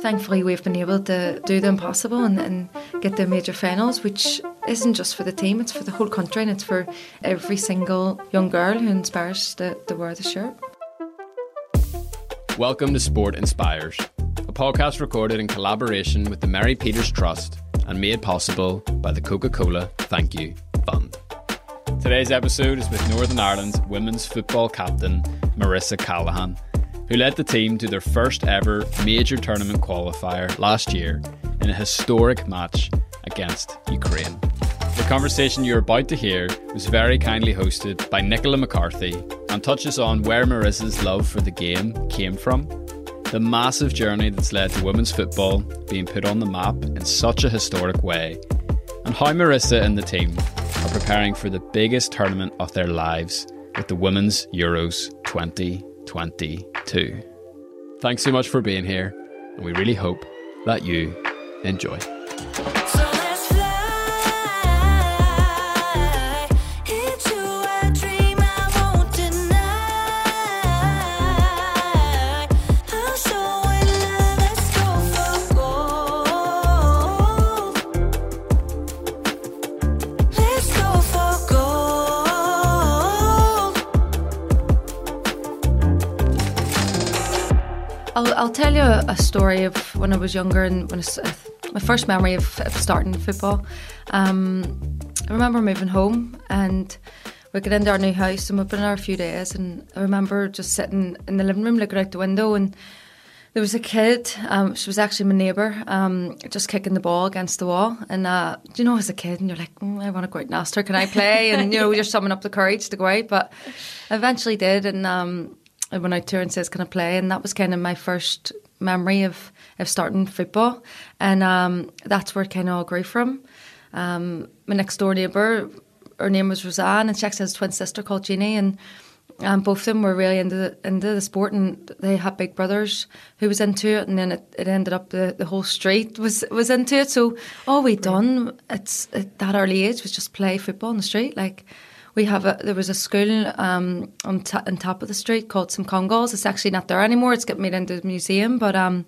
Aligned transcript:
Thankfully, 0.00 0.42
we've 0.42 0.64
been 0.64 0.76
able 0.76 0.98
to 0.98 1.40
do 1.44 1.60
the 1.60 1.68
impossible 1.68 2.24
and, 2.24 2.40
and, 2.40 2.68
get 3.02 3.16
the 3.16 3.26
major 3.26 3.52
finals, 3.52 4.02
which 4.02 4.40
isn't 4.66 4.94
just 4.94 5.14
for 5.14 5.22
the 5.22 5.32
team, 5.32 5.60
it's 5.60 5.70
for 5.70 5.84
the 5.84 5.92
whole 5.92 6.08
country 6.08 6.42
and 6.42 6.50
it's 6.50 6.64
for 6.64 6.86
every 7.22 7.56
single 7.56 8.20
young 8.32 8.48
girl 8.48 8.78
who 8.78 8.88
inspires 8.88 9.54
to, 9.54 9.76
to 9.86 9.94
wear 9.94 10.14
the 10.14 10.22
shirt. 10.22 10.58
Welcome 12.58 12.94
to 12.94 13.00
Sport 13.00 13.36
Inspires, 13.36 13.96
a 14.38 14.52
podcast 14.52 15.00
recorded 15.00 15.38
in 15.38 15.46
collaboration 15.46 16.24
with 16.24 16.40
the 16.40 16.48
Mary 16.48 16.74
Peters 16.74 17.12
Trust 17.12 17.60
and 17.86 18.00
made 18.00 18.22
possible 18.22 18.80
by 19.02 19.12
the 19.12 19.20
Coca 19.20 19.50
Cola 19.50 19.88
Thank 19.98 20.34
You 20.34 20.54
Fund. 20.86 21.16
Today's 22.00 22.32
episode 22.32 22.78
is 22.78 22.88
with 22.90 23.08
Northern 23.10 23.38
Ireland's 23.38 23.80
women's 23.82 24.26
football 24.26 24.68
captain, 24.68 25.22
Marissa 25.56 25.96
Callaghan 25.96 26.58
who 27.10 27.16
led 27.16 27.34
the 27.34 27.44
team 27.44 27.76
to 27.76 27.88
their 27.88 28.00
first 28.00 28.46
ever 28.46 28.84
major 29.04 29.36
tournament 29.36 29.80
qualifier 29.80 30.56
last 30.58 30.94
year 30.94 31.20
in 31.60 31.68
a 31.68 31.74
historic 31.74 32.46
match 32.46 32.90
against 33.24 33.78
Ukraine. 33.90 34.38
The 34.96 35.06
conversation 35.08 35.64
you're 35.64 35.80
about 35.80 36.08
to 36.08 36.16
hear 36.16 36.48
was 36.72 36.86
very 36.86 37.18
kindly 37.18 37.52
hosted 37.52 38.08
by 38.10 38.20
Nicola 38.20 38.56
McCarthy 38.56 39.14
and 39.48 39.62
touches 39.62 39.98
on 39.98 40.22
where 40.22 40.46
Marissa's 40.46 41.02
love 41.02 41.26
for 41.26 41.40
the 41.40 41.50
game 41.50 42.08
came 42.08 42.36
from, 42.36 42.68
the 43.32 43.40
massive 43.40 43.92
journey 43.92 44.30
that's 44.30 44.52
led 44.52 44.70
to 44.70 44.84
women's 44.84 45.10
football 45.10 45.60
being 45.88 46.06
put 46.06 46.24
on 46.24 46.38
the 46.38 46.46
map 46.46 46.76
in 46.84 47.04
such 47.04 47.42
a 47.42 47.50
historic 47.50 48.02
way, 48.04 48.38
and 49.04 49.14
how 49.14 49.32
Marissa 49.32 49.82
and 49.82 49.98
the 49.98 50.02
team 50.02 50.36
are 50.38 50.90
preparing 50.90 51.34
for 51.34 51.50
the 51.50 51.60
biggest 51.72 52.12
tournament 52.12 52.52
of 52.60 52.72
their 52.72 52.86
lives 52.86 53.48
with 53.76 53.88
the 53.88 53.96
Women's 53.96 54.46
Euros 54.54 55.10
2020. 56.10 57.22
Thanks 58.00 58.22
so 58.24 58.32
much 58.32 58.48
for 58.48 58.60
being 58.60 58.84
here, 58.84 59.14
and 59.54 59.64
we 59.64 59.72
really 59.74 59.94
hope 59.94 60.24
that 60.66 60.84
you 60.84 61.14
enjoy. 61.62 61.98
I'll, 88.16 88.34
I'll 88.34 88.50
tell 88.50 88.74
you 88.74 88.82
a 88.82 89.16
story 89.16 89.62
of 89.62 89.76
when 89.94 90.12
I 90.12 90.16
was 90.16 90.34
younger 90.34 90.64
and 90.64 90.90
when 90.90 91.00
I, 91.00 91.32
my 91.72 91.78
first 91.78 92.08
memory 92.08 92.34
of, 92.34 92.60
of 92.60 92.74
starting 92.74 93.14
football. 93.14 93.64
Um, 94.10 94.98
I 95.28 95.32
remember 95.32 95.62
moving 95.62 95.86
home 95.86 96.36
and 96.48 96.96
we 97.52 97.60
got 97.60 97.72
into 97.72 97.90
our 97.90 97.98
new 97.98 98.12
house 98.12 98.50
and 98.50 98.58
we've 98.58 98.66
been 98.66 98.80
there 98.80 98.92
a 98.92 98.98
few 98.98 99.16
days 99.16 99.54
and 99.54 99.88
I 99.94 100.00
remember 100.00 100.48
just 100.48 100.72
sitting 100.72 101.16
in 101.28 101.36
the 101.36 101.44
living 101.44 101.62
room 101.62 101.78
looking 101.78 101.98
out 102.00 102.10
the 102.10 102.18
window 102.18 102.54
and 102.54 102.74
there 103.52 103.60
was 103.60 103.74
a 103.74 103.80
kid, 103.80 104.32
um, 104.48 104.74
she 104.74 104.88
was 104.88 104.98
actually 104.98 105.26
my 105.26 105.34
neighbour, 105.34 105.82
um, 105.86 106.36
just 106.50 106.68
kicking 106.68 106.94
the 106.94 107.00
ball 107.00 107.26
against 107.26 107.58
the 107.58 107.66
wall. 107.66 107.98
And 108.08 108.24
uh, 108.24 108.58
you 108.76 108.84
know, 108.84 108.96
as 108.96 109.08
a 109.08 109.12
kid, 109.12 109.40
and 109.40 109.48
you're 109.48 109.58
like, 109.58 109.74
mm, 109.80 110.00
I 110.00 110.10
want 110.10 110.24
to 110.24 110.30
go 110.30 110.38
out 110.38 110.44
and 110.44 110.54
ask 110.54 110.76
her, 110.76 110.84
can 110.84 110.94
I 110.94 111.06
play? 111.06 111.50
And 111.50 111.72
you 111.72 111.80
know, 111.80 111.90
you're 111.90 112.04
summing 112.04 112.30
up 112.30 112.42
the 112.42 112.50
courage 112.50 112.88
to 112.90 112.96
go 112.96 113.06
out. 113.06 113.26
But 113.26 113.52
I 114.08 114.14
eventually 114.14 114.56
did, 114.56 114.86
and 114.86 115.04
um, 115.04 115.56
when 115.90 116.12
I 116.12 116.20
turned 116.20 116.52
says, 116.52 116.68
"Can 116.68 116.80
I 116.80 116.84
play?" 116.84 117.18
and 117.18 117.30
that 117.30 117.42
was 117.42 117.52
kind 117.52 117.74
of 117.74 117.80
my 117.80 117.94
first 117.94 118.52
memory 118.78 119.22
of 119.22 119.52
of 119.78 119.88
starting 119.88 120.26
football, 120.26 120.82
and 121.18 121.42
um, 121.42 121.90
that's 122.04 122.34
where 122.34 122.44
it 122.44 122.50
kind 122.50 122.68
of 122.68 122.74
all 122.74 122.84
grew 122.84 123.02
from. 123.02 123.40
Um, 123.92 124.48
my 124.66 124.76
next 124.76 124.98
door 124.98 125.14
neighbour, 125.14 125.68
her 126.18 126.30
name 126.30 126.48
was 126.48 126.64
Roseanne, 126.64 127.08
and 127.08 127.18
she 127.18 127.26
actually 127.26 127.44
has 127.44 127.52
a 127.52 127.56
twin 127.56 127.72
sister 127.72 128.02
called 128.02 128.24
Jeannie, 128.24 128.56
and 128.56 128.78
um, 129.40 129.62
both 129.62 129.78
of 129.78 129.84
them 129.86 130.02
were 130.02 130.14
really 130.14 130.38
into 130.38 130.54
the, 130.54 130.78
into 130.84 131.08
the 131.08 131.20
sport, 131.20 131.52
and 131.52 131.92
they 131.98 132.16
had 132.16 132.36
big 132.36 132.54
brothers 132.54 133.06
who 133.38 133.48
was 133.48 133.60
into 133.60 133.88
it, 133.88 134.08
and 134.08 134.18
then 134.18 134.32
it, 134.32 134.54
it 134.58 134.68
ended 134.68 134.92
up 134.92 135.10
the, 135.10 135.34
the 135.36 135.46
whole 135.46 135.62
street 135.62 136.18
was 136.18 136.44
was 136.50 136.70
into 136.70 136.96
it. 136.96 137.10
So 137.10 137.36
all 137.66 137.82
we 137.82 137.96
done 137.96 138.58
it's 138.68 139.08
at 139.12 139.38
that 139.38 139.54
early 139.54 139.82
age 139.82 140.02
was 140.02 140.12
just 140.12 140.32
play 140.32 140.58
football 140.58 140.90
in 140.90 140.98
the 140.98 141.02
street, 141.02 141.36
like 141.36 141.64
we 142.14 142.24
have 142.24 142.44
a 142.44 142.58
there 142.62 142.74
was 142.74 142.88
a 142.88 142.94
school 142.94 143.52
um, 143.56 144.12
on, 144.24 144.40
t- 144.40 144.58
on 144.66 144.76
top 144.76 145.02
of 145.02 145.08
the 145.08 145.14
street 145.14 145.48
called 145.48 145.70
St 145.70 145.86
Comgall's. 145.86 146.34
It's 146.34 146.46
actually 146.46 146.72
not 146.72 146.88
there 146.88 147.02
anymore. 147.02 147.32
It's 147.32 147.44
getting 147.44 147.62
made 147.62 147.74
into 147.74 148.00
a 148.00 148.06
museum, 148.06 148.58
but 148.58 148.74
um, 148.74 149.06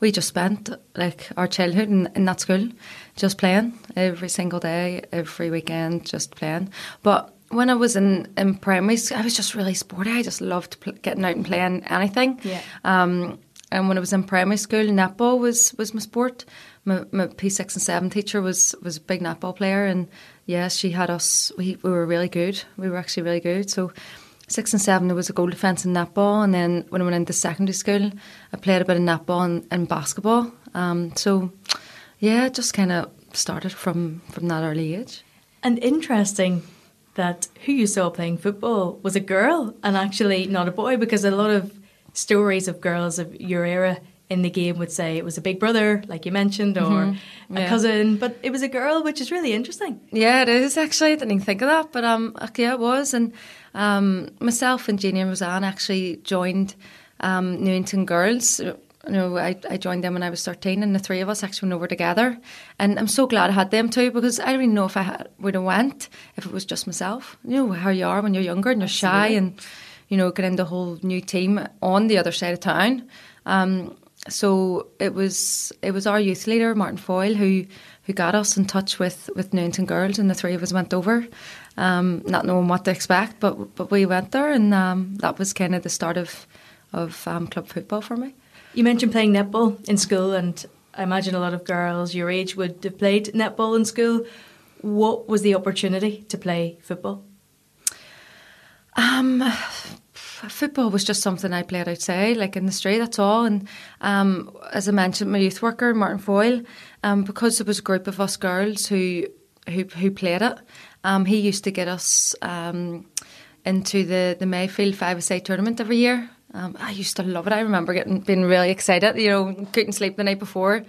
we 0.00 0.12
just 0.12 0.28
spent 0.28 0.70
like 0.96 1.28
our 1.36 1.46
childhood 1.46 1.88
in, 1.88 2.08
in 2.14 2.24
that 2.24 2.40
school, 2.40 2.68
just 3.16 3.38
playing 3.38 3.78
every 3.96 4.28
single 4.28 4.60
day, 4.60 5.02
every 5.12 5.50
weekend, 5.50 6.06
just 6.06 6.34
playing. 6.34 6.70
But 7.02 7.34
when 7.50 7.70
I 7.70 7.74
was 7.74 7.96
in, 7.96 8.32
in 8.36 8.56
primary 8.56 8.96
school, 8.96 9.18
I 9.18 9.22
was 9.22 9.34
just 9.34 9.54
really 9.54 9.74
sporty. 9.74 10.10
I 10.10 10.22
just 10.22 10.40
loved 10.40 10.80
pl- 10.80 10.92
getting 11.02 11.24
out 11.24 11.36
and 11.36 11.46
playing 11.46 11.84
anything. 11.84 12.40
Yeah. 12.42 12.60
Um, 12.84 13.38
and 13.70 13.88
when 13.88 13.98
I 13.98 14.00
was 14.00 14.12
in 14.12 14.24
primary 14.24 14.56
school, 14.56 14.84
netball 14.84 15.38
was, 15.38 15.74
was 15.76 15.92
my 15.92 16.00
sport. 16.00 16.44
My, 16.84 17.04
my 17.12 17.26
P6 17.26 17.60
and 17.74 17.82
7 17.82 18.10
teacher 18.10 18.40
was, 18.40 18.74
was 18.82 18.96
a 18.96 19.00
big 19.00 19.20
netball 19.20 19.54
player, 19.54 19.84
and 19.84 20.08
yeah, 20.46 20.68
she 20.68 20.90
had 20.90 21.10
us. 21.10 21.52
We, 21.58 21.76
we 21.82 21.90
were 21.90 22.06
really 22.06 22.28
good. 22.28 22.62
We 22.76 22.88
were 22.88 22.96
actually 22.96 23.24
really 23.24 23.40
good. 23.40 23.68
So 23.68 23.92
six 24.48 24.72
and 24.72 24.80
seven, 24.80 25.08
there 25.08 25.14
was 25.14 25.30
a 25.30 25.34
goal 25.34 25.48
defence 25.48 25.84
in 25.84 25.92
netball, 25.92 26.42
and 26.42 26.52
then 26.52 26.86
when 26.88 27.02
I 27.02 27.04
went 27.04 27.16
into 27.16 27.32
secondary 27.32 27.74
school, 27.74 28.10
I 28.52 28.56
played 28.56 28.82
a 28.82 28.84
bit 28.84 28.96
of 28.96 29.02
netball 29.02 29.44
and, 29.44 29.66
and 29.70 29.86
basketball. 29.86 30.50
Um, 30.74 31.14
so 31.14 31.52
yeah, 32.18 32.48
just 32.48 32.74
kind 32.74 32.90
of 32.90 33.10
started 33.32 33.72
from 33.72 34.22
from 34.30 34.48
that 34.48 34.62
early 34.64 34.94
age. 34.94 35.22
And 35.62 35.78
interesting 35.78 36.62
that 37.14 37.48
who 37.66 37.72
you 37.72 37.86
saw 37.86 38.10
playing 38.10 38.38
football 38.38 38.98
was 39.02 39.16
a 39.16 39.20
girl 39.20 39.74
and 39.82 39.96
actually 39.96 40.46
not 40.46 40.68
a 40.68 40.72
boy, 40.72 40.96
because 40.96 41.24
a 41.24 41.30
lot 41.30 41.50
of 41.50 41.77
stories 42.18 42.68
of 42.68 42.80
girls 42.80 43.18
of 43.18 43.40
your 43.40 43.64
era 43.64 43.98
in 44.28 44.42
the 44.42 44.50
game 44.50 44.78
would 44.78 44.92
say 44.92 45.16
it 45.16 45.24
was 45.24 45.38
a 45.38 45.40
big 45.40 45.58
brother, 45.58 46.02
like 46.06 46.26
you 46.26 46.32
mentioned, 46.32 46.76
or 46.76 46.82
mm-hmm. 46.82 47.56
yeah. 47.56 47.64
a 47.64 47.68
cousin, 47.68 48.16
but 48.16 48.36
it 48.42 48.50
was 48.50 48.62
a 48.62 48.68
girl, 48.68 49.02
which 49.02 49.20
is 49.20 49.30
really 49.30 49.52
interesting. 49.52 50.00
Yeah, 50.10 50.42
it 50.42 50.48
is 50.48 50.76
actually. 50.76 51.12
I 51.12 51.14
didn't 51.14 51.32
even 51.32 51.44
think 51.44 51.62
of 51.62 51.68
that, 51.68 51.92
but 51.92 52.04
um, 52.04 52.36
yeah, 52.56 52.72
it 52.72 52.80
was. 52.80 53.14
And 53.14 53.32
um, 53.74 54.28
myself 54.40 54.88
and 54.88 54.98
Jeannie 54.98 55.20
and 55.20 55.30
Roseanne 55.30 55.64
actually 55.64 56.16
joined 56.16 56.74
um, 57.20 57.62
Newington 57.64 58.04
Girls. 58.04 58.60
You 58.60 58.76
know, 59.06 59.38
I, 59.38 59.56
I 59.70 59.78
joined 59.78 60.04
them 60.04 60.12
when 60.12 60.22
I 60.22 60.28
was 60.28 60.44
13 60.44 60.82
and 60.82 60.94
the 60.94 60.98
three 60.98 61.20
of 61.20 61.30
us 61.30 61.42
actually 61.42 61.68
went 61.68 61.76
over 61.76 61.86
together. 61.86 62.38
And 62.78 62.98
I'm 62.98 63.08
so 63.08 63.26
glad 63.26 63.48
I 63.48 63.54
had 63.54 63.70
them 63.70 63.88
too 63.88 64.10
because 64.10 64.38
I 64.38 64.46
don't 64.46 64.62
even 64.62 64.74
know 64.74 64.84
if 64.84 64.98
I 64.98 65.02
had, 65.02 65.28
would 65.38 65.54
have 65.54 65.64
went 65.64 66.10
if 66.36 66.44
it 66.44 66.52
was 66.52 66.66
just 66.66 66.86
myself. 66.86 67.38
You 67.44 67.66
know 67.66 67.72
how 67.72 67.88
you 67.88 68.06
are 68.06 68.20
when 68.20 68.34
you're 68.34 68.42
younger 68.42 68.70
and 68.70 68.80
you're 68.80 68.86
Absolutely. 68.86 69.18
shy 69.18 69.28
and, 69.28 69.60
you 70.08 70.16
know, 70.16 70.30
get 70.30 70.44
into 70.44 70.62
a 70.62 70.66
whole 70.66 70.98
new 71.02 71.20
team 71.20 71.66
on 71.82 72.06
the 72.06 72.18
other 72.18 72.32
side 72.32 72.52
of 72.52 72.60
town. 72.60 73.08
Um, 73.46 73.96
so 74.28 74.88
it 74.98 75.14
was 75.14 75.72
it 75.80 75.92
was 75.92 76.06
our 76.06 76.20
youth 76.20 76.46
leader 76.46 76.74
Martin 76.74 76.98
Foyle 76.98 77.34
who 77.34 77.64
who 78.02 78.12
got 78.12 78.34
us 78.34 78.56
in 78.56 78.64
touch 78.64 78.98
with 78.98 79.30
with 79.36 79.54
Newington 79.54 79.86
Girls, 79.86 80.18
and 80.18 80.30
the 80.30 80.34
three 80.34 80.54
of 80.54 80.62
us 80.62 80.72
went 80.72 80.92
over, 80.92 81.26
um, 81.76 82.22
not 82.26 82.44
knowing 82.44 82.68
what 82.68 82.84
to 82.86 82.90
expect, 82.90 83.38
but 83.40 83.74
but 83.76 83.90
we 83.90 84.06
went 84.06 84.32
there, 84.32 84.50
and 84.52 84.74
um, 84.74 85.14
that 85.16 85.38
was 85.38 85.52
kind 85.52 85.74
of 85.74 85.82
the 85.82 85.88
start 85.88 86.16
of 86.16 86.46
of 86.92 87.26
um, 87.28 87.46
club 87.46 87.68
football 87.68 88.00
for 88.00 88.16
me. 88.16 88.34
You 88.74 88.84
mentioned 88.84 89.12
playing 89.12 89.32
netball 89.32 89.86
in 89.88 89.96
school, 89.98 90.32
and 90.32 90.64
I 90.94 91.02
imagine 91.02 91.34
a 91.34 91.40
lot 91.40 91.54
of 91.54 91.64
girls 91.64 92.14
your 92.14 92.30
age 92.30 92.56
would 92.56 92.82
have 92.82 92.98
played 92.98 93.26
netball 93.34 93.76
in 93.76 93.84
school. 93.84 94.26
What 94.80 95.28
was 95.28 95.42
the 95.42 95.54
opportunity 95.54 96.24
to 96.28 96.38
play 96.38 96.78
football? 96.82 97.24
Um, 98.98 99.44
football 100.12 100.90
was 100.90 101.04
just 101.04 101.22
something 101.22 101.52
I 101.52 101.62
played 101.62 101.88
outside, 101.88 102.36
like 102.36 102.56
in 102.56 102.66
the 102.66 102.72
street. 102.72 102.98
That's 102.98 103.20
all. 103.20 103.44
And 103.44 103.68
um, 104.00 104.50
as 104.72 104.88
I 104.88 104.92
mentioned, 104.92 105.30
my 105.30 105.38
youth 105.38 105.62
worker 105.62 105.94
Martin 105.94 106.18
Foyle, 106.18 106.62
um, 107.04 107.22
because 107.22 107.58
there 107.58 107.64
was 107.64 107.78
a 107.78 107.82
group 107.82 108.08
of 108.08 108.20
us 108.20 108.36
girls 108.36 108.86
who 108.86 109.24
who, 109.68 109.84
who 109.84 110.10
played 110.10 110.42
it, 110.42 110.58
um, 111.04 111.26
he 111.26 111.38
used 111.38 111.62
to 111.64 111.70
get 111.70 111.86
us 111.86 112.34
um, 112.42 113.06
into 113.64 114.04
the 114.04 114.36
the 114.38 114.46
Mayfield 114.46 114.96
five 114.96 115.30
a 115.30 115.40
tournament 115.40 115.80
every 115.80 115.98
year. 115.98 116.28
Um, 116.52 116.76
I 116.80 116.90
used 116.90 117.16
to 117.18 117.22
love 117.22 117.46
it. 117.46 117.52
I 117.52 117.60
remember 117.60 117.94
getting 117.94 118.20
being 118.20 118.42
really 118.42 118.70
excited. 118.70 119.16
You 119.16 119.30
know, 119.30 119.66
couldn't 119.72 119.92
sleep 119.92 120.16
the 120.16 120.24
night 120.24 120.40
before. 120.40 120.82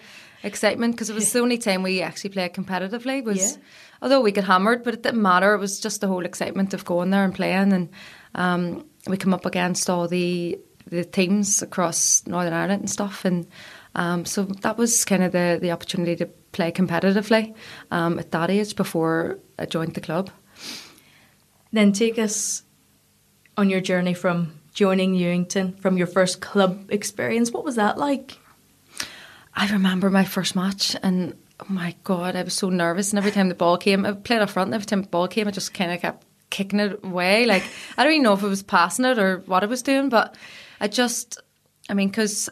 Excitement 0.43 0.95
because 0.95 1.09
it 1.09 1.15
was 1.15 1.31
the 1.33 1.39
only 1.39 1.57
time 1.57 1.83
we 1.83 2.01
actually 2.01 2.29
played 2.31 2.53
competitively. 2.53 3.23
Was 3.23 3.53
yeah. 3.53 3.63
although 4.01 4.21
we 4.21 4.31
got 4.31 4.45
hammered, 4.45 4.83
but 4.83 4.93
it 4.93 5.03
didn't 5.03 5.21
matter. 5.21 5.53
It 5.53 5.59
was 5.59 5.79
just 5.79 6.01
the 6.01 6.07
whole 6.07 6.25
excitement 6.25 6.73
of 6.73 6.85
going 6.85 7.09
there 7.09 7.23
and 7.23 7.35
playing 7.35 7.73
and. 7.73 7.89
Um, 8.35 8.85
we 9.07 9.17
come 9.17 9.33
up 9.33 9.45
against 9.45 9.89
all 9.89 10.07
the 10.07 10.59
the 10.87 11.05
teams 11.05 11.61
across 11.61 12.25
Northern 12.25 12.53
Ireland 12.53 12.81
and 12.81 12.89
stuff, 12.89 13.25
and 13.25 13.47
um, 13.95 14.25
so 14.25 14.43
that 14.43 14.77
was 14.77 15.05
kind 15.05 15.23
of 15.23 15.31
the 15.31 15.59
the 15.61 15.71
opportunity 15.71 16.15
to 16.17 16.25
play 16.51 16.71
competitively 16.71 17.55
um, 17.91 18.19
at 18.19 18.31
that 18.31 18.49
age 18.49 18.75
before 18.75 19.39
I 19.57 19.65
joined 19.65 19.93
the 19.93 20.01
club. 20.01 20.31
Then 21.71 21.91
take 21.93 22.17
us 22.17 22.63
on 23.55 23.69
your 23.69 23.81
journey 23.81 24.13
from 24.13 24.59
joining 24.73 25.13
Newington, 25.13 25.73
from 25.73 25.97
your 25.97 26.07
first 26.07 26.41
club 26.41 26.89
experience. 26.89 27.51
What 27.51 27.63
was 27.63 27.75
that 27.75 27.97
like? 27.97 28.37
I 29.53 29.67
remember 29.71 30.09
my 30.09 30.25
first 30.25 30.55
match 30.55 30.95
and 31.03 31.35
oh 31.59 31.65
my 31.67 31.95
god, 32.03 32.35
I 32.35 32.43
was 32.43 32.53
so 32.53 32.69
nervous. 32.69 33.11
And 33.11 33.17
every 33.17 33.31
time 33.31 33.49
the 33.49 33.55
ball 33.55 33.77
came, 33.77 34.05
I 34.05 34.13
played 34.13 34.41
up 34.41 34.49
front. 34.49 34.67
And 34.67 34.75
every 34.75 34.85
time 34.85 35.01
the 35.01 35.09
ball 35.09 35.27
came, 35.27 35.47
I 35.47 35.51
just 35.51 35.73
kind 35.73 35.91
of 35.91 35.99
kept 36.01 36.25
kicking 36.49 36.79
it 36.79 36.99
away. 37.03 37.45
Like 37.45 37.63
I 37.97 38.03
don't 38.03 38.13
even 38.13 38.23
know 38.23 38.33
if 38.33 38.43
it 38.43 38.47
was 38.47 38.63
passing 38.63 39.05
it 39.05 39.19
or 39.19 39.39
what 39.45 39.63
I 39.63 39.67
was 39.67 39.81
doing, 39.81 40.09
but 40.09 40.35
I 40.79 40.87
just, 40.87 41.41
I 41.89 41.93
mean, 41.93 42.09
because 42.09 42.49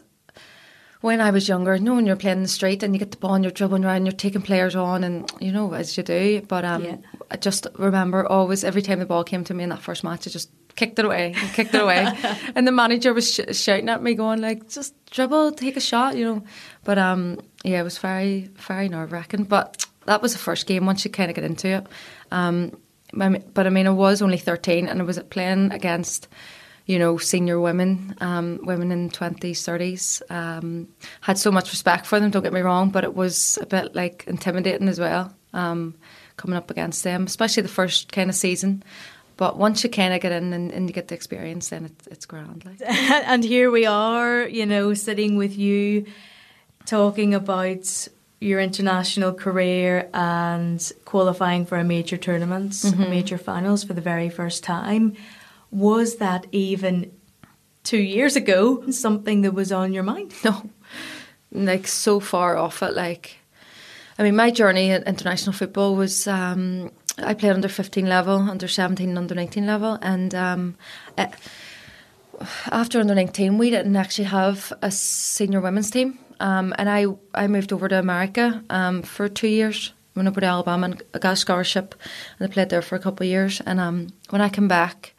when 1.00 1.20
I 1.20 1.30
was 1.30 1.48
younger, 1.48 1.78
no, 1.78 1.94
when 1.94 2.06
you're 2.06 2.16
playing 2.16 2.38
in 2.38 2.42
the 2.42 2.48
street 2.48 2.82
and 2.82 2.92
you 2.92 2.98
get 2.98 3.12
the 3.12 3.16
ball 3.16 3.34
and 3.34 3.44
you're 3.44 3.52
dribbling 3.52 3.84
around, 3.84 4.04
you're 4.04 4.12
taking 4.12 4.42
players 4.42 4.74
on, 4.74 5.04
and 5.04 5.30
you 5.40 5.52
know 5.52 5.72
as 5.72 5.96
you 5.96 6.02
do. 6.02 6.42
But 6.42 6.64
um, 6.64 6.84
Yeah. 6.84 6.96
I 7.30 7.36
just 7.36 7.66
remember 7.78 8.26
always 8.26 8.64
every 8.64 8.82
time 8.82 8.98
the 8.98 9.06
ball 9.06 9.22
came 9.24 9.44
to 9.44 9.54
me 9.54 9.62
in 9.62 9.70
that 9.70 9.80
first 9.80 10.02
match, 10.02 10.26
I 10.26 10.30
just 10.30 10.50
kicked 10.78 10.98
it 10.98 11.04
away, 11.04 11.34
and 11.36 11.52
kicked 11.52 11.74
it 11.74 11.82
away, 11.82 12.06
and 12.54 12.66
the 12.66 12.72
manager 12.72 13.12
was 13.12 13.34
sh- 13.34 13.56
shouting 13.56 13.88
at 13.88 14.02
me, 14.02 14.14
going 14.14 14.40
like, 14.40 14.68
"Just 14.68 14.94
dribble, 15.10 15.52
take 15.52 15.76
a 15.76 15.80
shot," 15.80 16.16
you 16.16 16.24
know. 16.24 16.44
But 16.84 16.98
um, 16.98 17.40
yeah, 17.64 17.80
it 17.80 17.84
was 17.84 17.98
very, 17.98 18.48
very 18.56 18.88
nerve 18.88 19.12
wracking. 19.12 19.44
But 19.44 19.84
that 20.06 20.22
was 20.22 20.32
the 20.32 20.38
first 20.38 20.66
game. 20.66 20.86
Once 20.86 21.04
you 21.04 21.10
kind 21.10 21.30
of 21.30 21.34
get 21.34 21.44
into 21.44 21.68
it, 21.68 21.86
um, 22.30 22.72
but 23.12 23.66
I 23.66 23.70
mean, 23.70 23.86
I 23.86 23.90
was 23.90 24.22
only 24.22 24.38
thirteen, 24.38 24.88
and 24.88 25.00
I 25.00 25.04
was 25.04 25.18
playing 25.30 25.72
against 25.72 26.28
you 26.86 26.98
know, 26.98 27.18
senior 27.18 27.60
women, 27.60 28.16
um, 28.22 28.60
women 28.62 28.90
in 28.90 29.10
twenties, 29.10 29.62
thirties. 29.62 30.22
Um, 30.30 30.88
had 31.20 31.36
so 31.36 31.50
much 31.50 31.70
respect 31.70 32.06
for 32.06 32.18
them. 32.18 32.30
Don't 32.30 32.42
get 32.42 32.54
me 32.54 32.62
wrong, 32.62 32.88
but 32.88 33.04
it 33.04 33.14
was 33.14 33.58
a 33.60 33.66
bit 33.66 33.94
like 33.94 34.24
intimidating 34.26 34.88
as 34.88 34.98
well. 34.98 35.34
Um, 35.52 35.94
coming 36.38 36.56
up 36.56 36.70
against 36.70 37.04
them, 37.04 37.24
especially 37.24 37.62
the 37.62 37.68
first 37.68 38.12
kind 38.12 38.30
of 38.30 38.36
season. 38.36 38.82
But 39.38 39.56
once 39.56 39.84
you 39.84 39.88
kind 39.88 40.12
of 40.12 40.20
get 40.20 40.32
in 40.32 40.52
and, 40.52 40.70
and 40.72 40.88
you 40.88 40.92
get 40.92 41.08
the 41.08 41.14
experience, 41.14 41.68
then 41.70 41.84
it's 41.86 42.06
it's 42.08 42.26
grand. 42.26 42.64
Like. 42.66 42.80
and 42.90 43.42
here 43.42 43.70
we 43.70 43.86
are, 43.86 44.46
you 44.48 44.66
know, 44.66 44.92
sitting 44.94 45.36
with 45.36 45.56
you 45.56 46.06
talking 46.84 47.34
about 47.34 48.08
your 48.40 48.60
international 48.60 49.32
career 49.32 50.10
and 50.12 50.92
qualifying 51.04 51.66
for 51.66 51.78
a 51.78 51.84
major 51.84 52.16
tournament, 52.16 52.84
major 52.98 53.38
finals 53.38 53.84
for 53.84 53.94
the 53.94 54.00
very 54.00 54.28
first 54.28 54.64
time. 54.64 55.14
Was 55.70 56.16
that 56.16 56.46
even 56.50 57.12
two 57.84 57.98
years 57.98 58.34
ago 58.34 58.90
something 58.90 59.42
that 59.42 59.54
was 59.54 59.70
on 59.70 59.92
your 59.92 60.02
mind? 60.02 60.34
No, 60.44 60.68
like 61.52 61.86
so 61.86 62.18
far 62.18 62.56
off 62.56 62.82
it. 62.82 62.94
Like, 62.94 63.38
I 64.18 64.24
mean, 64.24 64.34
my 64.34 64.50
journey 64.50 64.90
at 64.90 65.06
international 65.06 65.52
football 65.52 65.94
was 65.94 66.26
um, 66.26 66.90
I 67.22 67.34
played 67.34 67.52
under 67.52 67.68
15 67.68 68.08
level, 68.08 68.36
under 68.38 68.68
17, 68.68 69.08
and 69.08 69.18
under 69.18 69.34
19 69.34 69.66
level, 69.66 69.98
and 70.02 70.34
um, 70.34 70.76
eh, 71.16 71.28
after 72.70 73.00
under 73.00 73.14
19, 73.14 73.58
we 73.58 73.70
didn't 73.70 73.96
actually 73.96 74.24
have 74.24 74.72
a 74.82 74.90
senior 74.90 75.60
women's 75.60 75.90
team. 75.90 76.18
Um, 76.40 76.72
and 76.78 76.88
I, 76.88 77.06
I 77.34 77.48
moved 77.48 77.72
over 77.72 77.88
to 77.88 77.98
America 77.98 78.62
um, 78.70 79.02
for 79.02 79.28
two 79.28 79.48
years. 79.48 79.92
Went 80.14 80.28
over 80.28 80.40
to 80.40 80.46
Alabama 80.46 80.86
and 80.86 81.02
I 81.14 81.18
got 81.18 81.32
a 81.34 81.36
scholarship, 81.36 81.94
and 82.38 82.48
I 82.48 82.52
played 82.52 82.70
there 82.70 82.82
for 82.82 82.96
a 82.96 83.00
couple 83.00 83.24
of 83.24 83.30
years. 83.30 83.60
And 83.66 83.80
um, 83.80 84.08
when 84.30 84.40
I 84.40 84.48
came 84.48 84.68
back, 84.68 85.14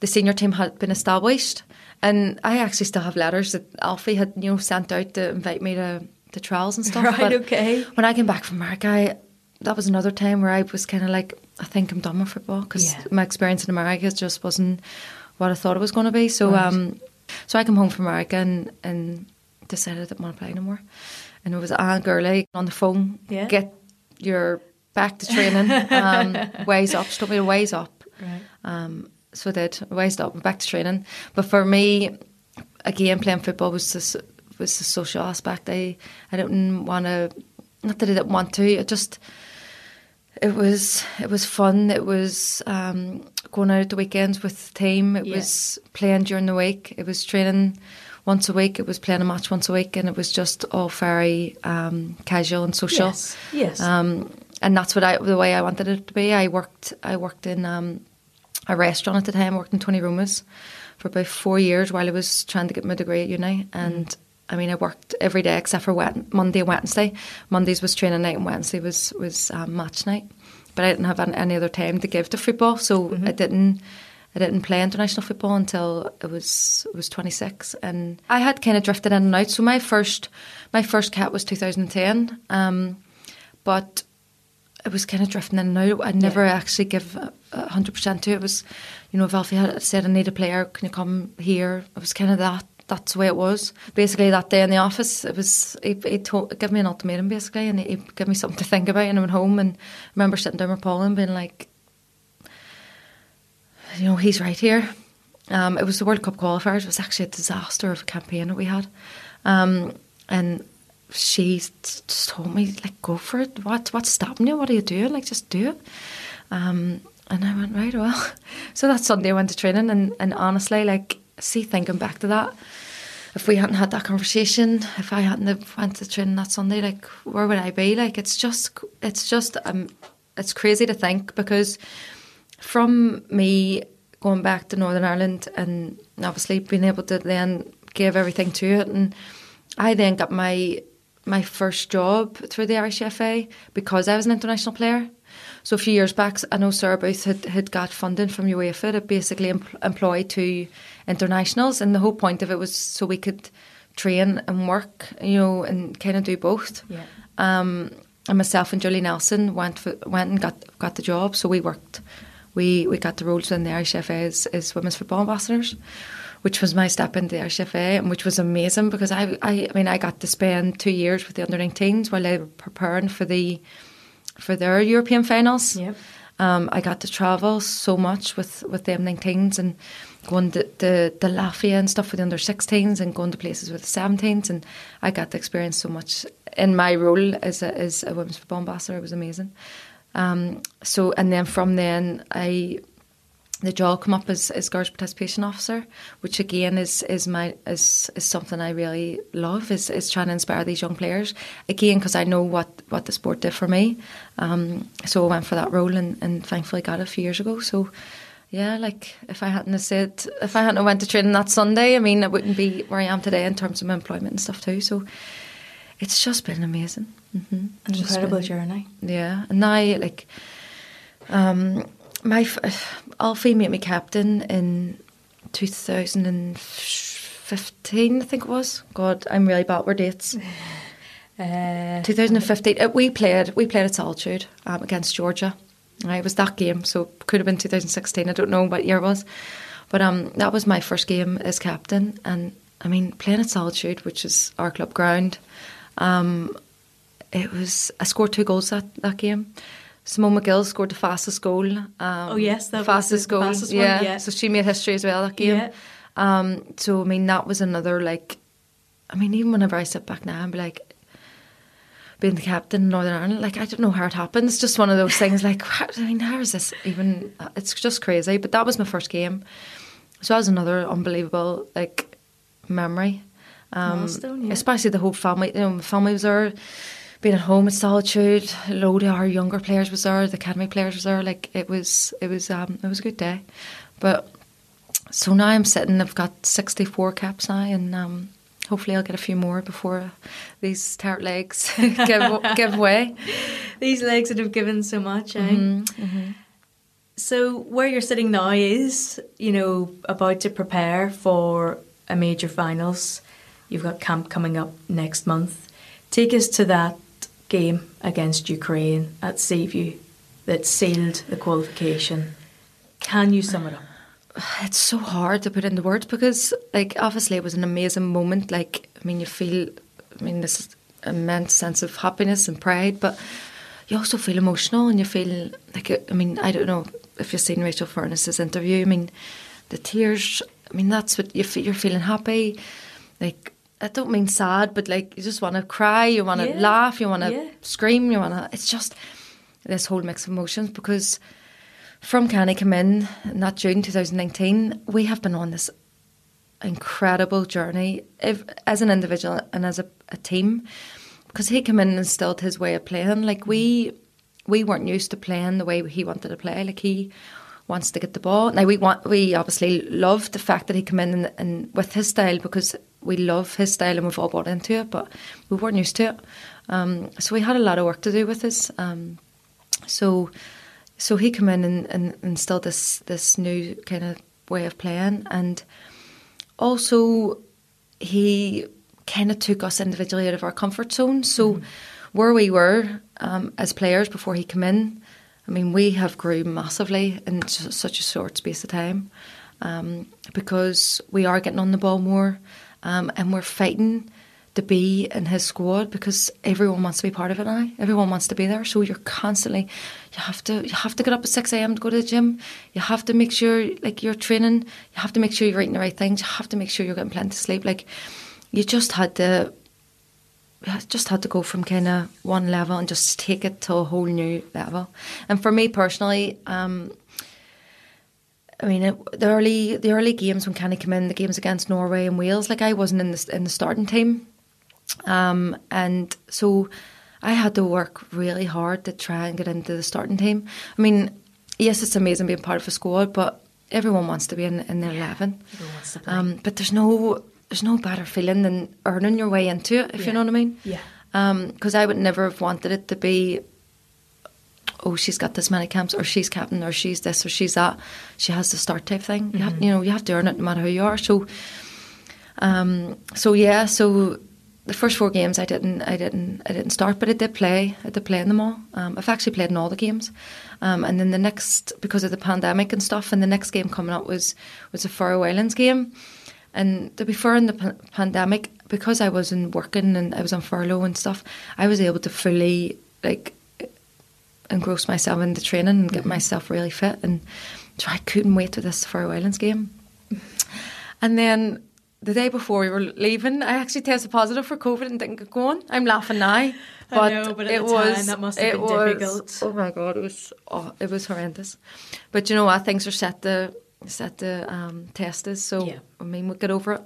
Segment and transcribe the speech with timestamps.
[0.00, 1.62] the senior team had been established,
[2.02, 5.62] and I actually still have letters that Alfie had you know sent out to invite
[5.62, 7.04] me to to trials and stuff.
[7.04, 7.82] Right, But okay.
[7.94, 9.16] When I came back from America, I,
[9.60, 12.28] that was another time where I was kind of like, I think I'm done with
[12.28, 13.04] football because Yeah.
[13.10, 14.80] my experience in America just wasn't
[15.38, 16.28] what I thought it was going to be.
[16.28, 16.66] So, Right.
[16.66, 17.00] um,
[17.46, 19.26] so I came home from America and and
[19.68, 20.80] decided I didn't want to play anymore.
[21.44, 23.18] And it was Anne Gurley on the phone.
[23.28, 23.46] Yeah.
[23.46, 23.72] Get
[24.18, 24.60] your
[24.94, 25.70] back to training.
[25.90, 26.36] um,
[26.66, 27.06] ways up.
[27.08, 28.04] Told me to ways up.
[28.20, 28.42] Right.
[28.64, 29.78] Um, so I did.
[29.90, 31.04] I up back to training.
[31.34, 32.16] But for me,
[32.84, 34.24] again, playing football was the,
[34.58, 35.68] was the social aspect.
[35.68, 35.96] I,
[36.32, 37.30] I didn't want to,
[37.82, 39.18] not that I didn't want to, it just,
[40.42, 41.90] it was it was fun.
[41.90, 45.16] It was um, going out at the weekends with the team.
[45.16, 45.36] It Yeah.
[45.36, 46.94] was playing during the week.
[46.96, 47.78] It was training
[48.24, 48.78] once a week.
[48.78, 52.16] It was playing a match once a week, and it was just all very um,
[52.24, 53.06] casual and social.
[53.08, 53.36] Yes.
[53.52, 53.80] Yes.
[53.80, 54.30] Um,
[54.62, 56.32] and that's what I the way I wanted it to be.
[56.32, 58.00] I worked I worked in um,
[58.68, 59.54] a restaurant at the time.
[59.54, 60.42] I worked in Tony Roma's
[60.98, 63.68] for about four years while I was trying to get my degree at uni.
[63.72, 64.14] And
[64.48, 65.94] I mean, I worked every day except for
[66.32, 67.12] Monday and Wednesday.
[67.50, 70.30] Mondays was training night, and Wednesday was was um, match night.
[70.74, 73.80] But I didn't have an- any other time to give to football, so I didn't.
[74.34, 78.82] I didn't play international football until it was was 26, and I had kind of
[78.82, 79.50] drifted in and out.
[79.50, 80.28] So my first
[80.74, 82.98] my first cat was 2010, um,
[83.64, 84.02] but
[84.84, 86.06] it was kind of drifting in and out.
[86.06, 87.18] I never actually give
[87.52, 88.34] hundred percent to it.
[88.34, 88.62] It was,
[89.10, 91.84] you know, if Alfie had said I need a player, can you come here?
[91.96, 92.64] It was kind of that.
[92.88, 93.72] That's the way it was.
[93.94, 97.28] Basically, that day in the office, it was he, he told, give me an ultimatum
[97.28, 99.04] basically, and he, he gave me something to think about.
[99.04, 101.68] And I went home and I remember sitting down with Paul and being like,
[103.98, 104.88] you know, he's right here.
[105.48, 106.80] Um, it was the World Cup qualifiers.
[106.80, 108.86] It was actually a disaster of a campaign that we had,
[109.44, 109.92] um,
[110.28, 110.64] and
[111.10, 113.64] she just told me like, "Go for it.
[113.64, 114.56] What what's stopping you?
[114.56, 115.12] What are you doing?
[115.12, 115.80] Like, just do it."
[116.50, 117.94] Um, and I went right.
[117.94, 118.32] Well,
[118.74, 122.26] so that Sunday I went to training, and and honestly, like, see, thinking back to
[122.28, 122.54] that,
[123.34, 127.04] if we hadn't had that conversation, if I hadn't went to training that Sunday, like,
[127.24, 127.94] where would I be?
[127.94, 129.88] Like, it's just, it's just, um,
[130.36, 131.78] it's crazy to think because
[132.58, 133.82] from me
[134.20, 138.88] going back to Northern Ireland and obviously being able to then give everything to it
[138.88, 139.14] and
[139.78, 140.82] I then got my
[141.26, 145.10] my first job through the Irish FA because I was an international player.
[145.66, 148.92] So a few years back, I know Sarah Booth had, had got funding from UEFA
[148.92, 150.68] to basically em- employ two
[151.08, 153.50] internationals, and the whole point of it was so we could
[153.96, 156.84] train and work, you know, and kind of do both.
[156.88, 157.02] Yeah.
[157.38, 157.90] Um,
[158.28, 161.34] and myself and Julie Nelson went for, went and got got the job.
[161.34, 162.00] So we worked,
[162.54, 165.74] we we got the roles in the Irish FA as, as women's football ambassadors,
[166.42, 169.66] which was my step into the Irish FA, and which was amazing because I, I
[169.68, 172.46] I mean I got to spend two years with the under 19s while they were
[172.46, 173.60] preparing for the
[174.38, 175.76] for their European finals.
[175.76, 175.96] Yep.
[176.38, 179.74] Um, I got to travel so much with, with the M19s and
[180.26, 183.70] going to the, the Latvia and stuff with the under 16s and going to places
[183.70, 184.50] with the 17s.
[184.50, 184.66] And
[185.00, 186.26] I got to experience so much
[186.56, 188.98] in my role as a, as a women's football ambassador.
[188.98, 189.52] It was amazing.
[190.14, 192.80] Um, so, and then from then, I
[193.60, 195.86] the job come up as, as girls participation officer,
[196.20, 200.32] which again is is my is, is something I really love is, is trying to
[200.32, 201.34] inspire these young players
[201.68, 203.96] again because I know what, what the sport did for me.
[204.38, 207.40] Um, so I went for that role and, and thankfully got it a few years
[207.40, 207.60] ago.
[207.60, 207.90] So
[208.50, 211.98] yeah, like if I hadn't said if I hadn't went to training that Sunday, I
[211.98, 214.60] mean I wouldn't be where I am today in terms of my employment and stuff
[214.60, 214.80] too.
[214.80, 215.04] So
[215.98, 217.12] it's just been amazing.
[217.36, 217.66] Mm-hmm.
[217.86, 218.86] An incredible been, journey.
[219.00, 220.26] Yeah, and now like
[221.30, 221.86] um
[222.22, 222.44] my
[223.18, 224.98] Alfie made me captain in
[225.52, 228.82] 2015, I think it was.
[228.94, 230.36] God, I'm really bad with dates.
[231.38, 232.80] Uh, 2015.
[232.80, 233.54] Uh, we played.
[233.54, 235.54] We played at Solitude um, against Georgia.
[236.02, 238.26] Right, it was that game, so it could have been 2016.
[238.26, 239.26] I don't know what year it was,
[239.90, 242.18] but um, that was my first game as captain.
[242.24, 245.36] And I mean, playing at Solitude, which is our club ground,
[245.98, 246.56] um,
[247.32, 247.90] it was.
[248.00, 249.52] I scored two goals that that game.
[250.06, 251.66] Simone Magill scored the fastest goal.
[251.66, 253.42] Um, oh yes, the fastest goal.
[253.42, 253.96] Fastest yeah.
[253.96, 254.16] One, yeah.
[254.18, 255.56] So she made history as well that game.
[255.56, 255.72] Yeah.
[256.16, 258.38] Um, so I mean that was another like,
[259.10, 260.94] I mean even whenever I sit back now and be like,
[262.20, 264.46] being the captain in Northern Ireland, like I don't know how it happened.
[264.46, 265.42] It's just one of those things.
[265.42, 267.34] Like how, I mean, how is this even?
[267.56, 268.36] It's just crazy.
[268.36, 269.44] But that was my first game,
[270.20, 272.16] so that was another unbelievable like
[272.68, 273.22] memory.
[273.72, 274.52] Um, Milestone, yeah.
[274.52, 275.50] Especially the whole family.
[275.52, 276.52] You know, my family was there
[277.26, 280.68] being at home at Solitude, a load of our younger players was there, the academy
[280.68, 281.24] players was there.
[281.24, 283.40] Like it was, it was, um, it was a good day.
[283.98, 284.30] But
[285.10, 286.00] so now I'm sitting.
[286.00, 288.28] I've got 64 caps now, and um,
[288.68, 290.12] hopefully I'll get a few more before
[290.60, 293.16] these tart legs give give way.
[293.80, 295.34] These legs that have given so much.
[295.34, 295.40] Eh?
[295.40, 296.30] Mm-hmm, mm-hmm.
[297.16, 301.78] So where you're sitting now is, you know, about to prepare for
[302.08, 303.20] a major finals.
[303.68, 305.72] You've got camp coming up next month.
[306.12, 306.96] Take us to that
[307.48, 309.98] game against Ukraine at Seaview
[310.46, 312.34] that sealed the qualification.
[313.00, 313.82] Can you sum it up?
[314.62, 318.50] It's so hard to put into words because, like, obviously it was an amazing moment.
[318.50, 319.68] Like, I mean, you feel,
[320.18, 323.18] I mean, this immense sense of happiness and pride, but
[323.88, 326.84] you also feel emotional and you feel like, I mean, I don't know
[327.18, 328.82] if you've seen Rachel Furness's interview.
[328.82, 329.10] I mean,
[329.70, 330.42] the tears.
[330.70, 331.64] I mean, that's what you feel.
[331.64, 332.58] You're feeling happy,
[333.20, 336.48] like I don't mean sad, but like you just want to cry, you want to
[336.48, 336.60] yeah.
[336.60, 337.48] laugh, you want to yeah.
[337.60, 338.48] scream, you want to.
[338.52, 338.94] It's just
[339.64, 341.20] this whole mix of emotions because
[342.00, 345.68] from Kenny come in, in that June 2019, we have been on this
[346.62, 350.66] incredible journey if, as an individual and as a, a team
[351.28, 353.22] because he came in and instilled his way of playing.
[353.22, 353.92] Like we,
[354.46, 356.64] we weren't used to playing the way he wanted to play.
[356.64, 357.12] Like he
[357.68, 358.52] wants to get the ball.
[358.52, 361.92] Now we want, we obviously loved the fact that he came in and, and with
[361.92, 365.10] his style because we love his style and we've all bought into it, but
[365.48, 366.20] we weren't used to it.
[366.68, 368.70] Um, so we had a lot of work to do with this.
[368.78, 369.18] Um,
[369.86, 370.30] so
[370.98, 375.26] so he came in and, and instilled this this new kind of way of playing,
[375.30, 375.62] and
[376.58, 377.38] also
[378.00, 378.66] he
[379.06, 381.22] kind of took us individually out of our comfort zone.
[381.22, 381.64] So mm-hmm.
[382.12, 385.02] where we were um, as players before he came in,
[385.46, 389.10] I mean, we have grew massively in such a short space of time
[389.62, 392.38] um, because we are getting on the ball more
[392.86, 394.08] um, and we're fighting
[394.54, 397.68] to be in his squad because everyone wants to be part of it now.
[397.80, 399.62] Everyone wants to be there, so you're constantly
[400.12, 401.74] you have to you have to get up at six a.m.
[401.74, 402.38] to go to the gym.
[402.74, 404.62] You have to make sure like you're training.
[404.62, 406.20] You have to make sure you're eating the right things.
[406.20, 407.64] You have to make sure you're getting plenty of sleep.
[407.64, 407.86] Like
[408.52, 409.52] you just had to
[410.88, 413.84] just had to go from kind of one level and just take it to a
[413.84, 414.88] whole new level.
[415.28, 416.92] And for me personally, um,
[418.60, 421.68] I mean, it, the early the early games when Kenny came in, the games against
[421.68, 424.26] Norway and Wales, like I wasn't in the in the starting team,
[425.04, 426.68] um, and so
[427.22, 430.46] I had to work really hard to try and get into the starting team.
[430.78, 431.10] I mean,
[431.58, 434.80] yes, it's amazing being part of a squad, but everyone wants to be in in
[434.80, 435.42] the eleven.
[436.06, 440.00] Um, but there's no there's no better feeling than earning your way into it, if
[440.00, 440.06] yeah.
[440.06, 440.58] you know what I mean.
[440.64, 440.80] Yeah.
[441.12, 443.40] Because um, I would never have wanted it to be
[444.84, 447.78] oh, she's got this many camps, or she's captain, or she's this, or she's that.
[448.16, 449.24] She has to start type thing.
[449.24, 449.36] Mm-hmm.
[449.36, 449.62] You, have, mm-hmm.
[449.62, 450.98] you know, you have to earn it no matter who you are.
[450.98, 451.26] So,
[452.38, 454.18] um, so yeah, so
[454.66, 457.76] the first four games I didn't, I didn't, I didn't start, but I did play.
[457.84, 458.58] I did play in them all.
[458.74, 460.10] Um, I've actually played in all the games,
[460.60, 463.68] um, and then the next because of the pandemic and stuff, and the next game
[463.68, 464.34] coming up was
[464.72, 465.92] was a Faroe Islands game.
[466.52, 470.32] And to be fair, in the p- pandemic, because I wasn't working and I was
[470.32, 471.22] on furlough and stuff,
[471.58, 473.35] I was able to fully like
[474.50, 476.10] engross myself in the training and get mm-hmm.
[476.10, 476.98] myself really fit.
[477.02, 477.20] And
[477.78, 479.70] so I couldn't wait for this Faroe Islands game.
[481.02, 481.62] And then
[482.02, 485.30] the day before we were leaving, I actually tested positive for COVID and didn't get
[485.30, 485.62] going.
[485.70, 486.52] I'm laughing now.
[486.88, 489.42] But, know, but it time, was have it was, difficult.
[489.42, 491.58] Oh my god, it was oh, it was horrendous.
[492.12, 492.64] But you know what?
[492.64, 493.52] Things are set to
[493.86, 495.42] set to um, test us.
[495.42, 495.78] So Yeah.
[496.00, 496.82] I mean, we'll get over it.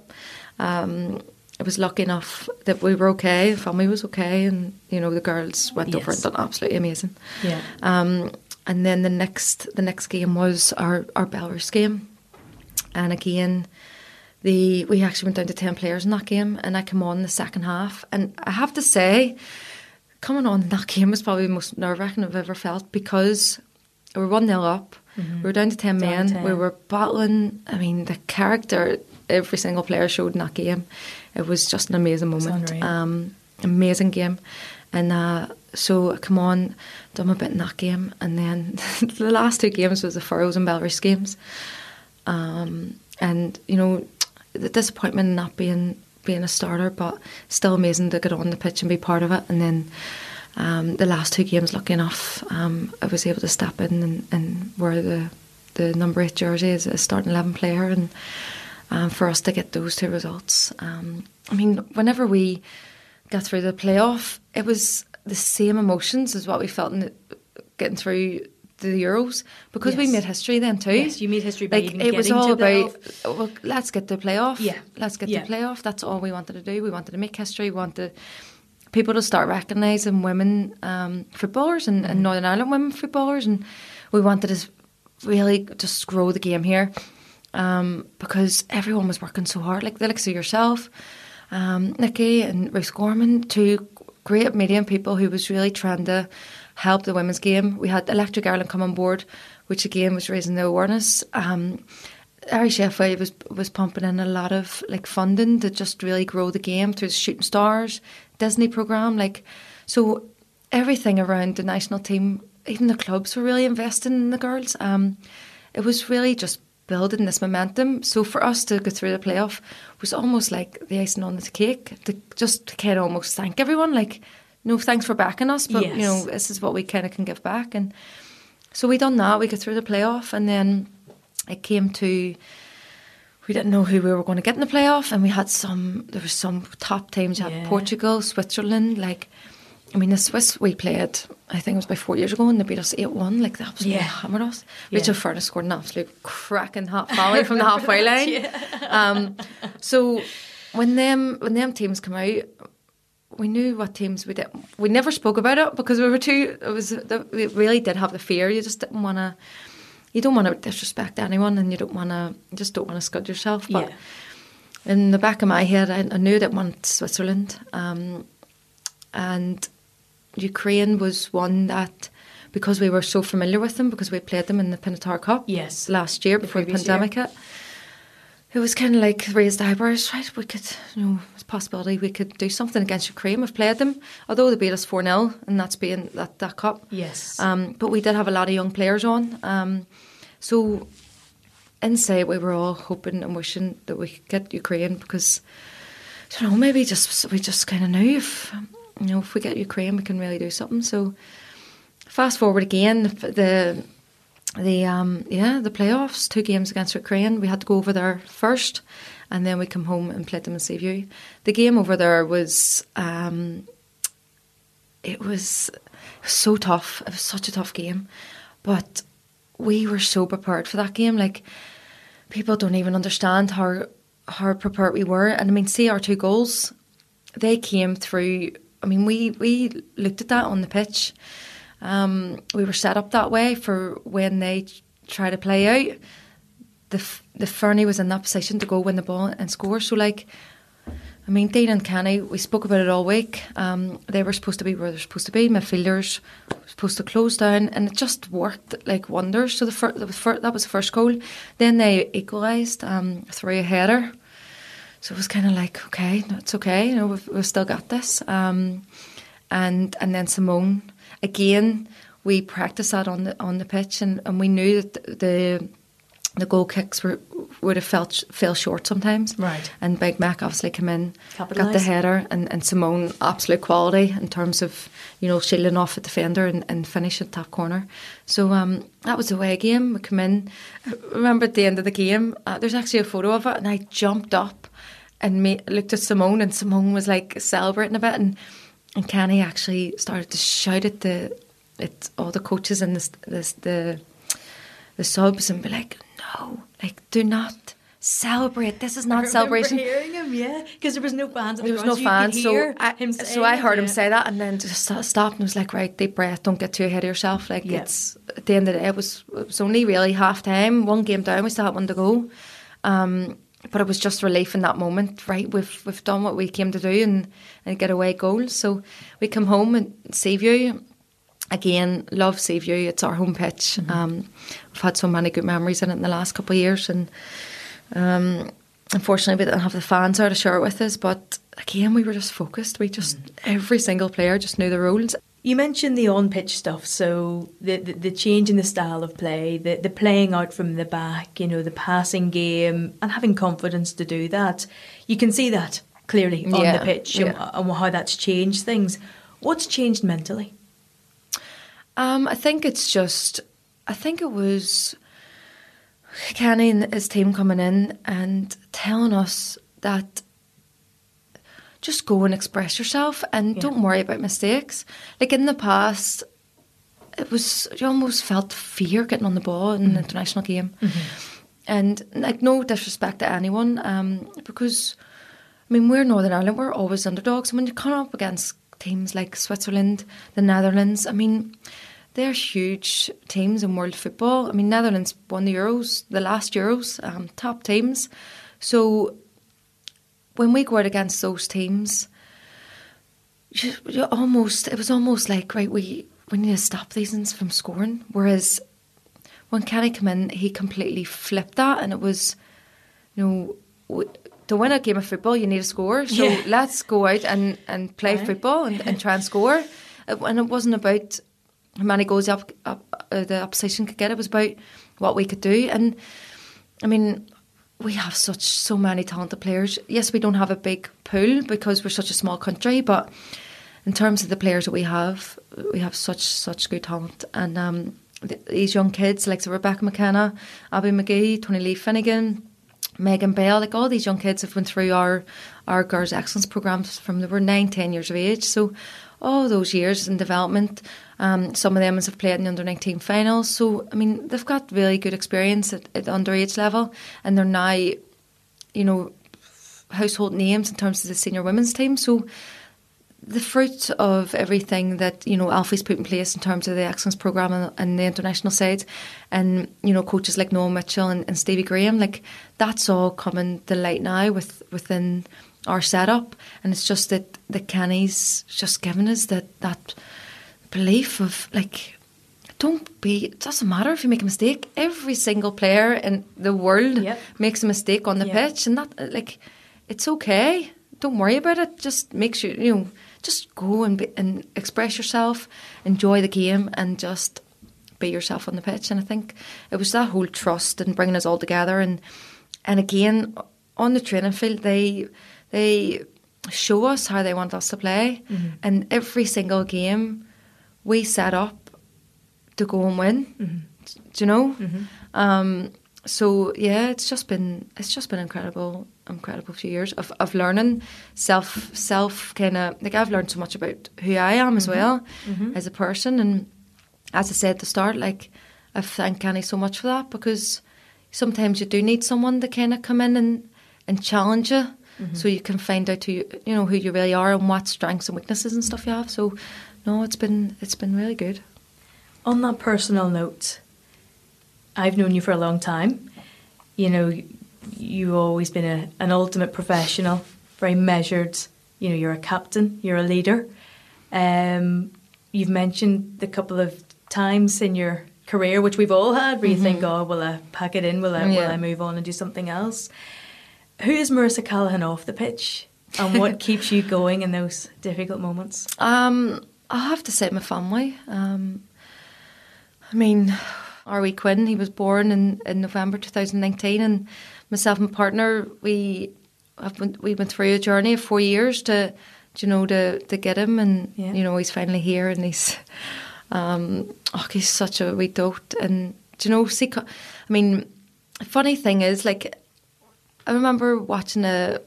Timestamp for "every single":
29.29-29.83, 333.43-334.09, 474.77-475.51, 498.91-499.63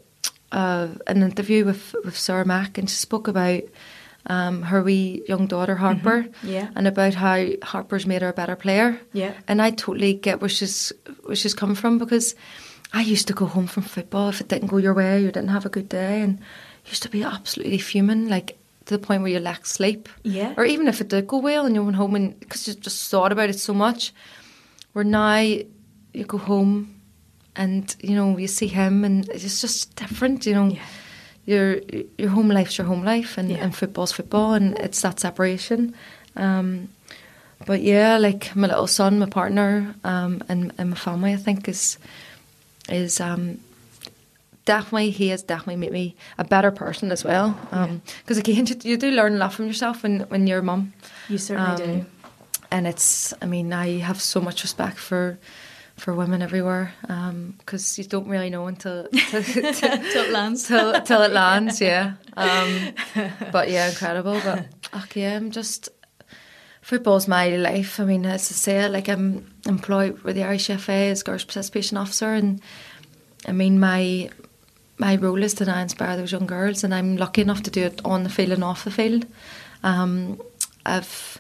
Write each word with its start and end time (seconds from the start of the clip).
uh, 0.52 0.88
an 1.06 1.22
interview 1.22 1.64
with 1.64 1.94
with 2.04 2.16
Sarah 2.16 2.44
Mack, 2.46 2.78
and 2.78 2.88
she 2.88 2.96
spoke 2.96 3.26
about 3.28 3.62
um, 4.26 4.62
her 4.62 4.82
wee 4.82 5.22
young 5.28 5.46
daughter 5.46 5.74
Harper, 5.76 6.22
Mm-hmm. 6.22 6.48
Yeah. 6.48 6.68
and 6.76 6.86
about 6.86 7.14
how 7.14 7.46
Harper's 7.62 8.06
made 8.06 8.22
her 8.22 8.28
a 8.28 8.32
better 8.32 8.56
player. 8.56 8.98
Yeah. 9.12 9.34
and 9.48 9.60
I 9.60 9.70
totally 9.70 10.14
get 10.14 10.40
where 10.40 10.48
she's 10.48 10.92
where 11.24 11.36
she's 11.36 11.54
come 11.54 11.74
from 11.74 11.98
because 11.98 12.34
I 12.92 13.02
used 13.02 13.26
to 13.26 13.34
go 13.34 13.46
home 13.46 13.66
from 13.66 13.82
football 13.82 14.28
if 14.28 14.40
it 14.40 14.48
didn't 14.48 14.68
go 14.68 14.76
your 14.78 14.94
way, 14.94 15.20
you 15.20 15.26
didn't 15.32 15.48
have 15.50 15.66
a 15.66 15.70
good 15.70 15.88
day, 15.88 16.20
and 16.22 16.38
used 16.86 17.02
to 17.02 17.08
be 17.10 17.22
absolutely 17.24 17.78
fuming, 17.78 18.28
like 18.28 18.56
to 18.86 18.96
the 18.98 19.04
point 19.06 19.22
where 19.22 19.32
you 19.32 19.40
lacked 19.40 19.66
sleep. 19.66 20.08
Yeah. 20.22 20.54
or 20.56 20.64
even 20.64 20.86
if 20.88 21.00
it 21.00 21.08
did 21.08 21.26
go 21.26 21.38
well 21.38 21.66
and 21.66 21.74
you 21.74 21.82
went 21.82 21.96
home 21.96 22.14
and 22.14 22.38
because 22.38 22.68
you 22.68 22.74
just 22.74 23.10
thought 23.10 23.32
about 23.32 23.50
it 23.50 23.58
so 23.58 23.74
much. 23.74 24.12
Where 24.92 25.04
now 25.04 25.38
you 25.38 26.24
go 26.26 26.38
home 26.38 26.93
and 27.56 27.94
you 28.00 28.14
know 28.14 28.38
you 28.38 28.48
see 28.48 28.66
him 28.68 29.04
and 29.04 29.28
it's 29.28 29.60
just 29.60 29.94
different, 29.96 30.46
you 30.46 30.54
know 30.54 30.68
Yeah. 30.70 30.82
your 31.46 31.80
your 32.18 32.30
home 32.30 32.48
life's 32.54 32.76
your 32.78 32.86
home 32.86 33.04
life, 33.04 33.38
and, 33.38 33.50
Yeah. 33.50 33.64
and 33.64 33.74
football's 33.74 34.12
football, 34.12 34.54
and 34.54 34.78
it's 34.78 35.00
that 35.02 35.20
separation. 35.20 35.94
Um, 36.36 36.88
but 37.66 37.80
yeah, 37.82 38.18
like 38.18 38.54
my 38.56 38.66
little 38.66 38.86
son, 38.88 39.18
my 39.18 39.26
partner, 39.26 39.94
um, 40.04 40.42
and, 40.48 40.72
and 40.78 40.90
my 40.90 40.96
family, 40.96 41.32
I 41.32 41.36
think 41.36 41.68
is 41.68 41.98
is 42.88 43.20
um, 43.20 43.58
definitely 44.64 45.10
he 45.10 45.28
has 45.28 45.42
definitely 45.42 45.76
made 45.76 45.92
me 45.92 46.14
a 46.38 46.44
better 46.44 46.70
person 46.70 47.10
as 47.12 47.24
well. 47.24 47.56
Because 48.22 48.38
again, 48.38 48.66
you, 48.66 48.76
you 48.82 48.96
do 48.96 49.10
learn 49.10 49.34
a 49.34 49.38
lot 49.38 49.52
from 49.52 49.66
yourself 49.66 50.02
when 50.02 50.20
when 50.30 50.46
you're 50.46 50.58
a 50.60 50.62
mum, 50.62 50.92
You 51.28 51.38
certainly 51.38 51.70
Um, 51.70 51.76
do. 52.00 52.06
and 52.70 52.86
it's. 52.86 53.34
I 53.42 53.46
mean, 53.46 53.72
I 53.72 54.00
have 54.00 54.20
so 54.20 54.40
much 54.40 54.62
respect 54.62 54.98
for. 54.98 55.36
For 55.96 56.12
women 56.12 56.42
everywhere, 56.42 56.92
because 57.58 57.96
you 57.98 58.04
don't 58.04 58.28
really 58.28 58.50
know 58.50 58.66
until 58.66 59.06
till, 59.12 59.42
Till 59.42 60.24
it 60.24 60.30
lands. 60.32 60.66
till, 60.66 61.00
till 61.02 61.22
it 61.22 61.32
lands, 61.42 61.80
yeah. 61.90 62.14
Um, 62.36 62.92
but 63.52 63.70
yeah, 63.70 63.88
incredible. 63.88 64.40
But 64.44 64.66
okay, 65.04 65.34
I'm 65.34 65.50
just 65.52 65.88
football's 66.82 67.28
my 67.28 67.50
life. 67.50 68.00
I 68.00 68.04
mean, 68.04 68.26
as 68.26 68.50
I 68.50 68.54
say, 68.54 68.88
like 68.88 69.08
I'm 69.08 69.54
employed 69.66 70.18
with 70.24 70.34
the 70.34 70.42
Irish 70.42 70.66
FA 70.66 70.92
as 70.92 71.22
girls 71.22 71.44
participation 71.44 71.96
officer, 71.96 72.34
and 72.34 72.60
I 73.46 73.52
mean 73.52 73.78
my 73.78 74.30
my 74.98 75.16
role 75.16 75.42
is 75.42 75.54
to 75.54 75.64
now 75.64 75.78
inspire 75.80 76.16
those 76.16 76.32
young 76.32 76.46
girls, 76.46 76.82
and 76.84 76.92
I'm 76.92 77.16
lucky 77.16 77.42
enough 77.42 77.62
to 77.62 77.70
do 77.70 77.84
it 77.84 78.00
on 78.04 78.24
the 78.24 78.30
field 78.30 78.50
and 78.52 78.64
off 78.64 78.84
the 78.84 78.90
field. 78.90 79.26
Um, 79.84 80.40
I've 80.84 81.33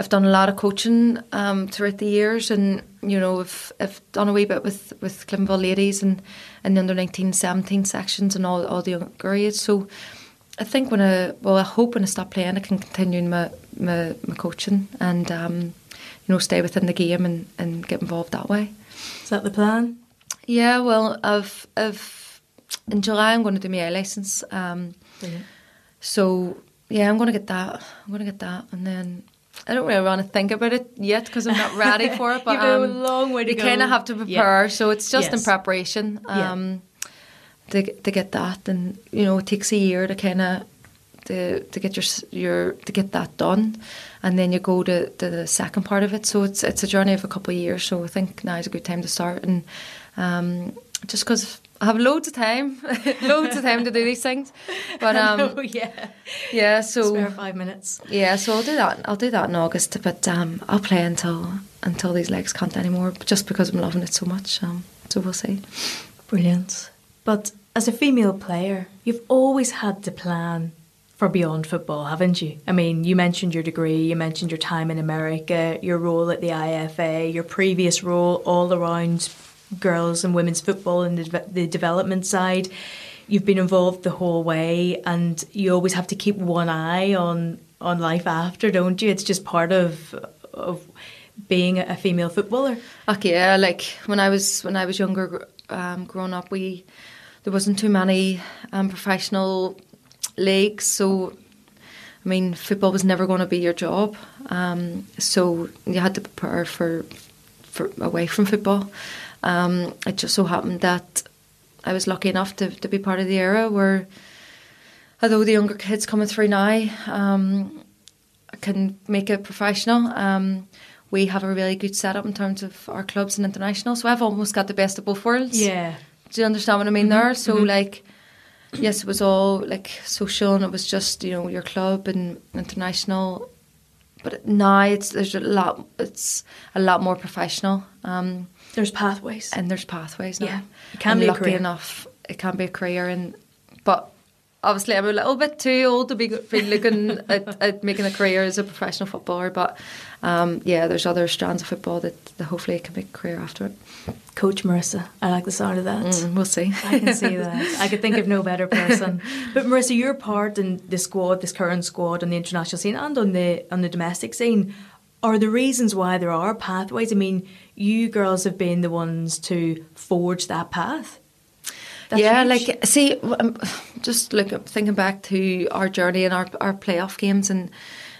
I've 0.00 0.08
done 0.08 0.24
a 0.24 0.30
lot 0.30 0.48
of 0.48 0.56
coaching 0.56 1.18
um, 1.32 1.68
throughout 1.68 1.98
the 1.98 2.06
years, 2.06 2.50
and 2.50 2.82
you 3.02 3.20
know, 3.20 3.40
I've, 3.40 3.70
I've 3.78 4.00
done 4.12 4.30
a 4.30 4.32
wee 4.32 4.46
bit 4.46 4.64
with 4.64 4.94
with 5.02 5.26
Cliftonville 5.26 5.60
ladies 5.60 6.02
and 6.02 6.22
and 6.64 6.74
the 6.74 6.80
under 6.80 6.94
19, 6.94 7.34
17 7.34 7.84
sections 7.84 8.34
and 8.34 8.46
all 8.46 8.66
all 8.66 8.80
the 8.80 8.92
younger 8.92 9.34
age. 9.34 9.56
So 9.56 9.88
I 10.58 10.64
think 10.64 10.90
when 10.90 11.02
I 11.02 11.32
well, 11.42 11.58
I 11.58 11.64
hope 11.64 11.96
when 11.96 12.02
I 12.02 12.06
stop 12.06 12.30
playing, 12.30 12.56
I 12.56 12.60
can 12.60 12.78
continue 12.78 13.22
my 13.22 13.50
my, 13.78 14.14
my 14.26 14.34
coaching 14.36 14.88
and 15.00 15.30
um, 15.30 15.60
you 15.60 16.28
know 16.28 16.38
stay 16.38 16.62
within 16.62 16.86
the 16.86 16.94
game 16.94 17.26
and, 17.26 17.46
and 17.58 17.86
get 17.86 18.00
involved 18.00 18.32
that 18.32 18.48
way. 18.48 18.72
Is 19.22 19.28
that 19.28 19.44
the 19.44 19.50
plan? 19.50 19.98
Yeah, 20.46 20.80
well, 20.80 21.20
I've 21.22 21.66
I've 21.76 22.40
in 22.90 23.02
July 23.02 23.34
I'm 23.34 23.42
going 23.42 23.54
to 23.54 23.60
do 23.60 23.68
my 23.68 23.86
A 23.86 23.90
license. 23.90 24.44
Um, 24.50 24.94
so 26.00 26.56
yeah, 26.88 27.10
I'm 27.10 27.18
going 27.18 27.26
to 27.26 27.38
get 27.38 27.48
that. 27.48 27.82
I'm 28.06 28.08
going 28.08 28.20
to 28.20 28.32
get 28.32 28.38
that, 28.38 28.64
and 28.72 28.86
then 28.86 29.24
I 29.66 29.74
don't 29.74 29.86
really 29.86 30.04
want 30.04 30.22
to 30.22 30.26
think 30.28 30.50
about 30.50 30.72
it 30.72 30.90
yet 30.96 31.26
because 31.26 31.46
I'm 31.46 31.56
not 31.56 31.76
ready 31.76 32.08
for 32.16 32.32
it. 32.34 32.44
But 32.44 32.52
You've 32.52 32.60
got 32.62 32.80
a 32.80 32.84
um, 32.84 33.02
long 33.02 33.32
way 33.32 33.44
to 33.44 33.50
you 33.50 33.56
go. 33.56 33.62
kind 33.62 33.82
of 33.82 33.88
have 33.90 34.04
to 34.06 34.12
Yeah. 34.14 34.24
prepare. 34.24 34.68
So 34.70 34.90
it's 34.90 35.10
just 35.10 35.28
in 35.28 35.38
Yes. 35.38 35.44
preparation. 35.44 36.20
Yeah. 36.28 36.52
Um, 36.52 36.82
to 37.70 37.82
to 37.82 38.10
get 38.10 38.32
that, 38.32 38.68
and 38.68 38.98
you 39.12 39.24
know, 39.24 39.38
it 39.38 39.46
takes 39.46 39.72
a 39.72 39.76
year 39.76 40.06
to 40.08 40.14
kind 40.14 40.40
of 40.40 40.62
to 41.26 41.60
to 41.60 41.80
get 41.80 41.96
your 41.96 42.04
your 42.32 42.72
to 42.84 42.92
get 42.92 43.12
that 43.12 43.36
done, 43.36 43.76
and 44.22 44.36
then 44.38 44.52
you 44.52 44.58
go 44.58 44.82
to, 44.82 45.08
to 45.08 45.30
the 45.30 45.46
second 45.46 45.84
part 45.84 46.02
of 46.02 46.12
it. 46.12 46.26
So 46.26 46.42
it's 46.42 46.64
it's 46.64 46.82
a 46.82 46.86
journey 46.88 47.12
of 47.14 47.22
a 47.24 47.28
couple 47.28 47.54
of 47.54 47.60
years. 47.60 47.84
So 47.84 48.02
I 48.04 48.08
think 48.08 48.42
now 48.42 48.56
is 48.58 48.66
a 48.66 48.70
good 48.70 48.84
time 48.84 49.02
to 49.02 49.08
start, 49.08 49.44
and 49.44 49.62
um, 50.16 50.72
just 51.06 51.24
because 51.24 51.60
I 51.80 51.86
have 51.86 51.96
loads 51.98 52.28
of 52.28 52.34
time, 52.34 52.78
loads 53.22 53.56
of 53.56 53.62
time 53.62 53.84
to 53.84 53.90
do 53.90 54.04
these 54.04 54.22
things, 54.22 54.52
but 55.00 55.16
um, 55.16 55.40
oh 55.56 55.60
yeah. 55.62 56.10
yeah. 56.52 56.80
So 56.82 57.14
Spare 57.14 57.30
five 57.30 57.56
minutes. 57.56 58.00
yeah, 58.08 58.36
so 58.36 58.52
I'll 58.54 58.62
do 58.62 58.76
that. 58.76 59.00
I'll 59.06 59.16
do 59.16 59.30
that 59.30 59.48
in 59.48 59.56
August, 59.56 59.96
but 60.02 60.28
um, 60.28 60.62
I'll 60.68 60.80
play 60.80 61.02
until 61.02 61.50
until 61.82 62.12
these 62.12 62.28
legs 62.30 62.52
can't 62.52 62.76
anymore, 62.76 63.12
just 63.24 63.46
because 63.48 63.70
I'm 63.70 63.80
loving 63.80 64.02
it 64.02 64.12
so 64.12 64.26
much. 64.26 64.62
Um, 64.62 64.84
so 65.08 65.20
we'll 65.20 65.32
see. 65.32 65.62
Brilliant. 66.28 66.90
But 67.24 67.52
as 67.74 67.88
a 67.88 67.92
female 67.92 68.34
player, 68.34 68.88
you've 69.04 69.22
always 69.28 69.70
had 69.70 70.02
to 70.04 70.10
plan 70.10 70.72
for 71.16 71.28
beyond 71.28 71.66
football, 71.66 72.06
haven't 72.06 72.40
you? 72.40 72.58
I 72.66 72.72
mean, 72.72 73.04
you 73.04 73.14
mentioned 73.14 73.54
your 73.54 73.62
degree, 73.62 74.04
you 74.04 74.16
mentioned 74.16 74.50
your 74.50 74.58
time 74.58 74.90
in 74.90 74.98
America, 74.98 75.78
your 75.82 75.98
role 75.98 76.30
at 76.30 76.40
the 76.40 76.48
IFA, 76.48 77.32
your 77.32 77.44
previous 77.44 78.02
role 78.02 78.42
all 78.46 78.72
around 78.72 79.28
girls 79.78 80.24
and 80.24 80.34
women's 80.34 80.60
football 80.60 81.02
and 81.02 81.18
the, 81.18 81.44
the 81.50 81.66
development 81.66 82.26
side. 82.26 82.68
You've 83.28 83.44
been 83.44 83.58
involved 83.58 84.02
the 84.02 84.10
whole 84.10 84.42
way, 84.42 85.00
and 85.04 85.42
you 85.52 85.72
always 85.72 85.92
have 85.94 86.08
to 86.08 86.16
keep 86.16 86.36
one 86.36 86.68
eye 86.68 87.14
on 87.14 87.58
on 87.80 87.98
life 87.98 88.26
after, 88.26 88.70
don't 88.70 89.00
you? 89.00 89.08
It's 89.08 89.22
just 89.22 89.44
part 89.44 89.72
of 89.72 90.14
of 90.52 90.82
being 91.48 91.78
a 91.78 91.96
female 91.96 92.28
footballer. 92.28 92.76
Okay, 93.08 93.30
yeah, 93.30 93.56
like 93.56 93.82
when 94.06 94.18
I 94.18 94.28
was 94.28 94.64
when 94.64 94.76
I 94.76 94.84
was 94.84 94.98
younger, 94.98 95.46
um, 95.68 96.04
growing 96.04 96.34
up, 96.34 96.50
we 96.50 96.84
there 97.44 97.52
wasn't 97.52 97.78
too 97.78 97.88
many 97.88 98.40
um, 98.72 98.88
professional 98.88 99.78
leagues, 100.36 100.86
so 100.86 101.32
I 102.24 102.28
mean, 102.28 102.54
football 102.54 102.92
was 102.92 103.04
never 103.04 103.26
going 103.26 103.40
to 103.40 103.46
be 103.46 103.58
your 103.58 103.72
job. 103.72 104.16
Um, 104.46 105.06
so 105.18 105.68
you 105.86 106.00
had 106.00 106.14
to 106.16 106.20
prepare 106.20 106.64
for 106.64 107.04
for 107.62 107.90
away 108.00 108.26
from 108.26 108.44
football. 108.44 108.90
Um, 109.42 109.94
it 110.06 110.16
just 110.16 110.34
so 110.34 110.44
happened 110.44 110.80
that 110.80 111.22
I 111.84 111.92
was 111.92 112.06
lucky 112.06 112.28
enough 112.28 112.56
to 112.56 112.70
to 112.70 112.88
be 112.88 112.98
part 112.98 113.20
of 113.20 113.26
the 113.26 113.38
era 113.38 113.68
where, 113.70 114.06
although 115.22 115.44
the 115.44 115.52
younger 115.52 115.74
kids 115.74 116.06
coming 116.06 116.28
through 116.28 116.48
now, 116.48 116.88
um, 117.06 117.84
can 118.60 118.98
make 119.08 119.30
it 119.30 119.44
professional. 119.44 120.08
Um, 120.08 120.68
we 121.10 121.26
have 121.26 121.42
a 121.42 121.52
really 121.52 121.74
good 121.76 121.96
setup 121.96 122.24
in 122.24 122.32
terms 122.34 122.62
of 122.62 122.88
our 122.88 123.02
clubs 123.02 123.38
and 123.38 123.44
international. 123.44 123.96
So 123.96 124.08
I've 124.08 124.22
almost 124.22 124.54
got 124.54 124.68
the 124.68 124.74
best 124.74 124.98
of 124.98 125.04
both 125.04 125.24
worlds. 125.24 125.60
Yeah. 125.60 125.94
Do 126.30 126.40
you 126.40 126.46
understand 126.46 126.78
what 126.78 126.86
I 126.86 126.90
mean 126.90 127.08
there? 127.08 127.34
So 127.34 127.54
like, 127.54 128.04
yes, 128.74 129.00
it 129.00 129.06
was 129.06 129.20
all 129.20 129.66
like 129.66 129.88
social, 130.04 130.54
and 130.54 130.64
it 130.64 130.70
was 130.70 130.86
just 130.86 131.24
you 131.24 131.32
know 131.32 131.48
your 131.48 131.62
club 131.62 132.06
and 132.06 132.40
international. 132.54 133.50
But 134.22 134.46
now 134.46 134.82
it's 134.82 135.08
there's 135.10 135.34
a 135.34 135.40
lot. 135.40 135.86
It's 135.98 136.44
a 136.74 136.80
lot 136.80 137.02
more 137.02 137.16
professional, 137.16 137.84
um, 138.04 138.48
There's 138.74 138.90
pathways. 138.90 139.50
and 139.52 139.70
there's 139.70 139.84
pathways 139.84 140.40
now. 140.40 140.46
Yeah, 140.46 140.60
it 140.94 141.00
can 141.00 141.12
I'm 141.12 141.18
be 141.20 141.24
a 141.26 141.28
lucky 141.28 141.44
career. 141.44 141.56
enough. 141.56 142.06
It 142.28 142.38
can 142.38 142.56
be 142.56 142.64
a 142.64 142.68
career, 142.68 143.08
and 143.08 143.34
but 143.84 144.10
obviously 144.62 144.94
I'm 144.94 145.06
a 145.06 145.12
little 145.12 145.36
bit 145.36 145.58
too 145.58 145.84
old 145.88 146.08
to 146.10 146.14
be, 146.14 146.28
be 146.28 146.62
looking 146.62 147.18
at, 147.28 147.60
at 147.62 147.82
making 147.82 148.04
a 148.04 148.10
career 148.10 148.42
as 148.44 148.58
a 148.58 148.64
professional 148.64 149.08
footballer. 149.08 149.50
But 149.50 149.76
um, 150.22 150.60
yeah, 150.64 150.86
there's 150.86 151.06
other 151.06 151.26
strands 151.28 151.62
of 151.62 151.68
football 151.68 151.98
that, 152.00 152.24
that 152.36 152.44
hopefully 152.44 152.76
I 152.76 152.80
can 152.80 152.94
make 152.94 153.06
a 153.08 153.18
career 153.18 153.38
after 153.40 153.66
it. 153.66 153.72
Coach 154.34 154.62
Marissa. 154.64 155.08
I 155.22 155.30
like 155.30 155.44
the 155.44 155.50
sound 155.52 155.78
of 155.78 155.84
that. 155.84 156.04
Mm, 156.04 156.34
we'll 156.34 156.44
see. 156.44 156.72
I 156.84 156.98
can 156.98 157.14
see 157.14 157.36
that. 157.36 157.80
I 157.80 157.88
could 157.88 158.00
think 158.02 158.16
of 158.18 158.28
no 158.28 158.42
better 158.42 158.66
person. 158.66 159.20
But 159.54 159.66
Marissa, 159.66 159.96
your 159.96 160.14
part 160.14 160.58
in 160.58 160.80
the 160.88 160.98
squad, 160.98 161.40
this 161.40 161.52
current 161.52 161.84
squad 161.84 162.22
on 162.22 162.30
the 162.30 162.36
international 162.36 162.78
scene 162.78 162.96
and 162.96 163.16
on 163.18 163.32
the 163.32 163.64
on 163.72 163.80
the 163.80 163.88
domestic 163.88 164.34
scene, 164.34 164.74
are 165.22 165.38
the 165.38 165.50
reasons 165.50 165.94
why 165.94 166.16
there 166.18 166.30
are 166.30 166.54
pathways. 166.54 167.12
I 167.12 167.16
mean, 167.16 167.46
you 167.80 168.08
girls 168.10 168.44
have 168.44 168.58
been 168.58 168.82
the 168.82 168.90
ones 168.90 169.38
to 169.38 169.84
forge 169.94 170.46
that 170.48 170.70
path. 170.70 171.18
That's 172.10 172.22
yeah, 172.22 172.44
huge. 172.44 172.68
like 172.68 172.86
see, 172.86 173.14
um, 173.20 173.56
just 174.02 174.32
like 174.32 174.50
thinking 174.68 174.94
back 174.94 175.22
to 175.24 175.68
our 175.70 175.88
journey 175.88 176.24
and 176.24 176.34
our 176.34 176.46
our 176.60 176.74
playoff 176.74 177.16
games 177.18 177.50
and 177.50 177.70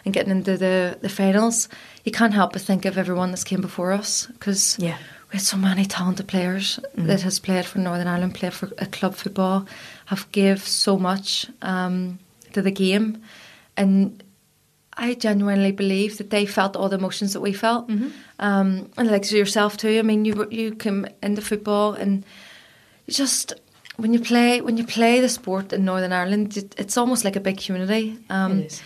and 0.05 0.15
getting 0.15 0.31
into 0.31 0.57
the 0.57 0.97
the 1.03 1.09
finals, 1.09 1.69
you 2.05 2.13
can't 2.13 2.33
help 2.35 2.53
but 2.53 2.63
think 2.63 2.85
of 2.87 2.97
everyone 2.97 3.31
that's 3.31 3.45
came 3.45 3.61
before 3.61 3.93
us 3.93 4.27
because 4.27 4.77
Yeah. 4.79 4.97
we 5.31 5.37
had 5.39 5.43
so 5.43 5.57
many 5.57 5.85
talented 5.85 6.27
players 6.27 6.81
that 6.95 7.23
has 7.23 7.39
played 7.41 7.67
for 7.67 7.79
Northern 7.81 8.07
Ireland, 8.09 8.35
played 8.35 8.55
for 8.55 8.71
a 8.79 8.87
club 8.87 9.15
football, 9.15 9.67
have 10.07 10.27
gave 10.33 10.67
so 10.67 10.97
much 10.99 11.47
um, 11.63 12.19
to 12.53 12.63
the 12.63 12.71
game, 12.73 13.21
and 13.77 14.23
I 14.97 15.15
genuinely 15.15 15.73
believe 15.73 16.19
that 16.19 16.31
they 16.31 16.47
felt 16.47 16.77
all 16.77 16.89
the 16.89 16.97
emotions 16.97 17.33
that 17.33 17.41
we 17.41 17.53
felt, 17.53 17.89
um, 18.39 18.91
and 18.97 19.11
like 19.11 19.31
yourself 19.31 19.77
too. 19.77 19.99
I 19.99 20.03
mean, 20.03 20.25
you 20.25 20.47
you 20.51 20.75
came 20.75 21.07
into 21.23 21.43
football 21.43 21.95
and 21.95 22.25
you 23.07 23.15
just 23.15 23.55
when 23.97 24.13
you 24.13 24.21
play 24.21 24.61
when 24.61 24.77
you 24.77 24.85
play 24.85 25.21
the 25.21 25.29
sport 25.29 25.73
in 25.73 25.85
Northern 25.85 26.13
Ireland, 26.13 26.57
it, 26.57 26.75
it's 26.79 26.97
almost 26.97 27.25
like 27.25 27.37
a 27.37 27.41
big 27.41 27.59
community. 27.59 28.19
Um, 28.29 28.61
It 28.61 28.67
is. 28.67 28.83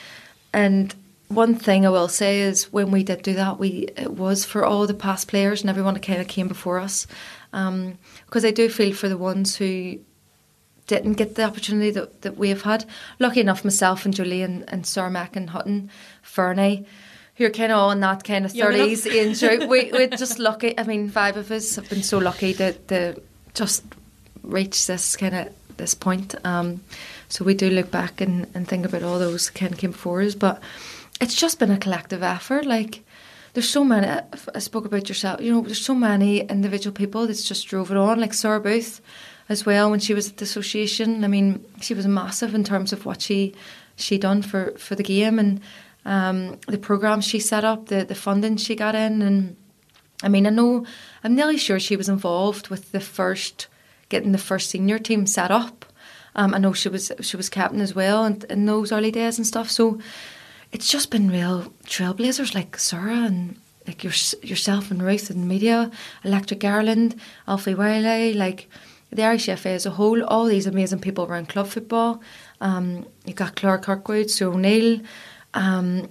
And 0.53 0.95
one 1.29 1.55
thing 1.55 1.87
I 1.87 1.89
will 1.89 2.09
say 2.09 2.43
is 2.43 2.73
when 2.73 2.91
we 2.91 3.03
did 3.03 3.23
do 3.23 3.35
that, 3.35 3.59
we 3.59 3.89
it 3.97 4.13
was 4.13 4.45
for 4.45 4.65
all 4.65 4.87
the 4.87 4.95
past 4.95 5.29
players 5.29 5.63
and 5.63 5.71
everyone 5.71 5.95
that 5.95 6.07
kind 6.07 6.21
of 6.21 6.29
came 6.29 6.49
before 6.49 6.79
us, 6.79 7.07
because 7.51 8.45
I 8.45 8.51
do 8.51 8.69
feel 8.69 8.95
for 8.95 9.09
the 9.09 9.17
ones 9.19 9.57
who 9.57 9.99
didn't 10.87 11.15
get 11.15 11.35
the 11.35 11.45
opportunity 11.45 11.91
that, 11.91 12.23
that 12.23 12.37
we've 12.37 12.63
had. 12.63 12.85
Lucky 13.19 13.41
enough, 13.41 13.65
myself 13.65 14.05
and 14.05 14.15
Julie 14.15 14.43
and, 14.43 14.65
and 14.69 14.87
Sir 14.87 15.09
Mac 15.09 15.37
and 15.37 15.51
Hutton, 15.51 15.91
Fernie, 16.23 16.87
who 17.37 17.47
are 17.47 17.51
kind 17.51 17.73
of 17.73 17.79
on 17.79 18.01
that 18.01 18.25
kind 18.25 18.45
of. 18.45 18.53
30s 18.53 19.11
age 19.11 19.41
group, 19.41 19.69
we, 19.69 19.91
we're 19.93 20.09
just 20.09 20.39
lucky. 20.39 20.79
I 20.79 20.85
mean, 20.85 21.09
five 21.09 21.37
of 21.37 21.51
us 21.51 21.77
have 21.77 21.89
been 21.89 22.03
so 22.03 22.19
lucky 22.19 22.55
to, 22.55 22.73
to 22.73 23.21
just 23.55 23.85
reach 24.43 24.87
this 24.87 25.17
kind 25.17 25.35
of 25.35 25.53
this 25.77 25.95
point. 25.95 26.35
Um, 26.45 26.83
so 27.29 27.45
we 27.45 27.55
do 27.55 27.71
look 27.71 27.91
back 27.91 28.21
and, 28.21 28.47
and 28.55 28.69
think 28.69 28.87
about 28.87 29.03
all 29.03 29.19
those 29.19 29.51
kind 29.51 29.73
of 29.73 29.79
came 29.79 29.93
before 29.93 30.23
us, 30.23 30.35
but 30.35 30.63
it's 31.21 31.35
just 31.35 31.59
been 31.59 31.71
a 31.71 31.79
collective 31.79 32.23
effort. 32.23 32.67
Like, 32.67 33.03
there's 33.55 33.69
so 33.69 33.85
many. 33.85 34.07
I 34.55 34.59
spoke 34.59 34.85
about 34.85 35.09
yourself. 35.09 35.41
You 35.41 35.53
know, 35.53 35.61
there's 35.63 35.85
so 35.85 35.95
many 35.95 36.41
individual 36.41 36.95
people 36.95 37.27
that's 37.27 37.49
just 37.49 37.67
drove 37.69 37.91
it 37.91 37.97
on. 37.97 38.21
Like 38.21 38.35
Sarah 38.35 38.61
Booth, 38.61 39.01
as 39.49 39.67
well, 39.67 39.91
when 39.91 40.01
she 40.01 40.15
was 40.15 40.29
at 40.29 40.37
the 40.39 40.45
association. 40.45 41.25
I 41.25 41.29
mean, 41.29 41.65
she 41.81 41.95
was 41.95 42.07
massive 42.07 42.55
in 42.55 42.65
terms 42.65 42.93
of 42.93 43.05
what 43.05 43.23
she 43.23 43.55
she 43.97 44.19
done 44.19 44.43
for 44.43 44.73
for 44.79 44.95
the 44.95 45.03
game 45.03 45.39
and 45.39 45.61
um, 46.05 46.59
the 46.67 46.79
programs 46.79 47.25
she 47.25 47.41
set 47.41 47.65
up, 47.65 47.87
the 47.87 48.05
the 48.05 48.15
funding 48.15 48.57
she 48.57 48.75
got 48.75 48.95
in, 48.95 49.23
and 49.23 49.57
I 50.23 50.29
mean, 50.29 50.47
I 50.47 50.51
know 50.51 50.87
I'm 51.23 51.35
nearly 51.35 51.59
sure 51.59 51.81
she 51.81 51.97
was 51.97 52.09
involved 52.09 52.69
with 52.69 52.93
the 52.93 53.01
first 53.01 53.69
getting 54.09 54.33
the 54.33 54.39
first 54.39 54.71
senior 54.71 54.99
team 54.99 55.27
set 55.27 55.51
up. 55.51 55.85
Um, 56.37 56.55
I 56.55 56.59
know 56.59 56.73
she 56.73 56.89
was 56.89 57.13
she 57.21 57.37
was 57.37 57.49
captain 57.49 57.81
as 57.81 57.95
well 57.95 58.25
in, 58.25 58.43
in 58.51 58.67
those 58.67 58.93
early 58.93 59.11
days 59.11 59.39
and 59.39 59.47
stuff. 59.47 59.71
So 59.71 59.99
it's 60.73 60.91
just 60.91 61.11
been 61.11 61.31
real 61.31 61.73
trailblazers 61.87 62.55
like 62.55 62.79
Sarah 62.79 63.25
and 63.25 63.57
like 63.87 64.03
your, 64.03 64.13
yourself 64.43 64.91
and 64.91 65.03
Ruth 65.03 65.31
and 65.31 65.47
media, 65.47 65.91
Electric 66.25 66.65
Ireland, 66.65 67.17
Alfie 67.47 67.75
Wylie, 67.75 68.35
like 68.35 68.69
the 69.15 69.23
Irish 69.23 69.47
FA 69.47 69.71
as 69.71 69.87
a 69.87 69.91
whole, 69.91 70.23
all 70.25 70.47
these 70.47 70.67
amazing 70.67 71.01
people 71.01 71.25
around 71.25 71.49
club 71.49 71.69
football. 71.69 72.21
Um, 72.61 73.07
you 73.25 73.35
got 73.35 73.57
Claire 73.57 73.79
Kirkwood, 73.79 74.31
Sue 74.31 74.53
O'Neill, 74.53 75.01
um, 75.55 76.09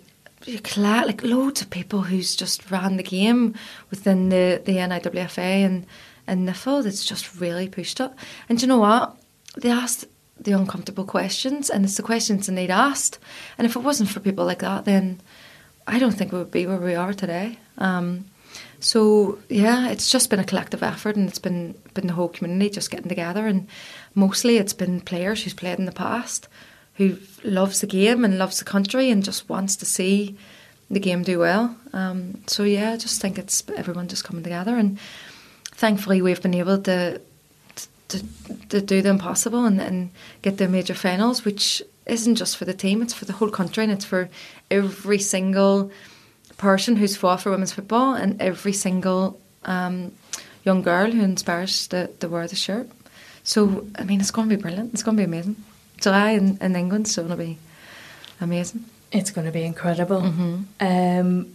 like 0.76 1.24
loads 1.24 1.62
of 1.62 1.70
people 1.70 2.02
who's 2.02 2.36
just 2.36 2.70
ran 2.72 2.98
the 2.98 3.04
game 3.04 3.56
within 3.90 4.30
the, 4.30 4.62
the 4.64 4.78
NIWFA 4.78 5.38
and, 5.38 5.86
and 6.28 6.48
NIFL 6.48 6.84
that's 6.84 7.06
just 7.06 7.40
really 7.40 7.68
pushed 7.68 8.00
it. 8.00 8.12
And 8.50 8.58
do 8.58 8.64
you 8.64 8.68
know 8.68 8.80
what? 8.80 9.16
They 9.58 9.70
asked 9.70 10.06
the 10.40 10.54
uncomfortable 10.54 11.06
questions, 11.06 11.70
and 11.70 11.86
it's 11.86 11.98
the 11.98 12.04
questions 12.04 12.48
that 12.48 12.54
they'd 12.54 12.72
asked. 12.72 13.20
And 13.58 13.66
if 13.66 13.76
it 13.76 13.80
wasn't 13.80 14.10
for 14.10 14.20
people 14.20 14.46
like 14.46 14.60
that, 14.60 14.86
then 14.86 15.22
I 15.88 16.00
don't 16.00 16.12
think 16.12 16.32
we 16.32 16.40
would 16.40 16.52
be 16.52 16.66
where 16.66 16.78
we 16.78 16.96
are 16.96 17.14
today. 17.14 17.60
Um, 17.78 18.26
so 18.84 19.40
yeah, 19.50 19.90
it's 19.90 20.10
just 20.10 20.30
been 20.30 20.40
a 20.40 20.44
collective 20.44 20.84
effort, 20.84 21.16
and 21.16 21.28
it's 21.28 21.40
been 21.40 21.76
been 21.94 22.08
the 22.08 22.14
whole 22.14 22.30
community 22.30 22.70
just 22.70 22.92
getting 22.92 23.10
together, 23.10 23.48
and 23.48 23.68
mostly 24.14 24.58
it's 24.58 24.74
been 24.74 25.02
players 25.02 25.44
who's 25.44 25.54
played 25.54 25.80
in 25.80 25.86
the 25.86 25.92
past 25.92 26.48
who 26.96 27.18
loves 27.44 27.82
the 27.82 27.88
game 27.88 28.24
and 28.24 28.38
loves 28.38 28.60
the 28.60 28.66
country 28.66 29.10
and 29.10 29.24
just 29.24 29.50
wants 29.50 29.76
to 29.78 29.86
see 29.86 30.38
the 30.90 31.00
game 31.00 31.24
do 31.24 31.40
well. 31.40 31.76
Um, 31.92 32.44
so 32.48 32.64
yeah, 32.64 32.92
I 32.92 32.98
just 32.98 33.22
think 33.22 33.40
it's 33.40 33.64
everyone 33.76 34.08
just 34.08 34.24
coming 34.24 34.44
together, 34.44 34.78
and 34.78 35.00
thankfully 35.72 36.22
we've 36.22 36.42
been 36.42 36.54
able 36.54 36.80
to 36.82 37.20
to, 38.10 38.24
to 38.70 38.82
do 38.82 39.02
the 39.02 39.10
impossible 39.10 39.66
and, 39.66 39.82
and 39.82 40.12
get 40.44 40.58
the 40.58 40.68
major 40.68 40.94
finals, 40.94 41.44
which 41.44 41.82
isn't 42.06 42.36
just 42.36 42.58
for 42.58 42.66
the 42.66 42.74
team; 42.74 43.02
it's 43.02 43.14
for 43.14 43.26
the 43.26 43.34
whole 43.34 43.50
country 43.50 43.84
and 43.84 43.94
it's 43.94 44.06
for 44.06 44.30
every 44.70 45.20
single 45.20 45.92
person 46.64 46.96
who's 46.96 47.18
fought 47.18 47.42
for 47.42 47.52
women's 47.52 47.74
football 47.74 48.16
and 48.16 48.42
every 48.42 48.72
single 48.72 49.38
um, 49.66 50.14
young 50.64 50.82
girl 50.82 51.12
who 51.12 51.22
inspires 51.22 51.88
to, 51.88 52.08
to 52.20 52.30
wear 52.30 52.48
the 52.48 52.56
shirt. 52.56 52.88
So, 53.44 53.86
I 54.00 54.04
mean, 54.06 54.22
it's 54.22 54.32
going 54.32 54.48
to 54.48 54.56
be 54.56 54.62
brilliant. 54.62 54.94
It's 54.94 55.04
going 55.04 55.18
to 55.18 55.22
be 55.22 55.26
amazing. 55.26 55.58
July 56.00 56.32
in, 56.32 56.58
in 56.62 56.76
England, 56.76 57.10
so 57.10 57.26
it'll 57.26 57.36
be 57.36 57.58
amazing. 58.40 58.86
It's 59.12 59.32
going 59.32 59.46
to 59.46 59.52
be 59.52 59.64
incredible. 59.64 60.22
Mm-hmm. 60.22 60.56
Um, 60.80 61.54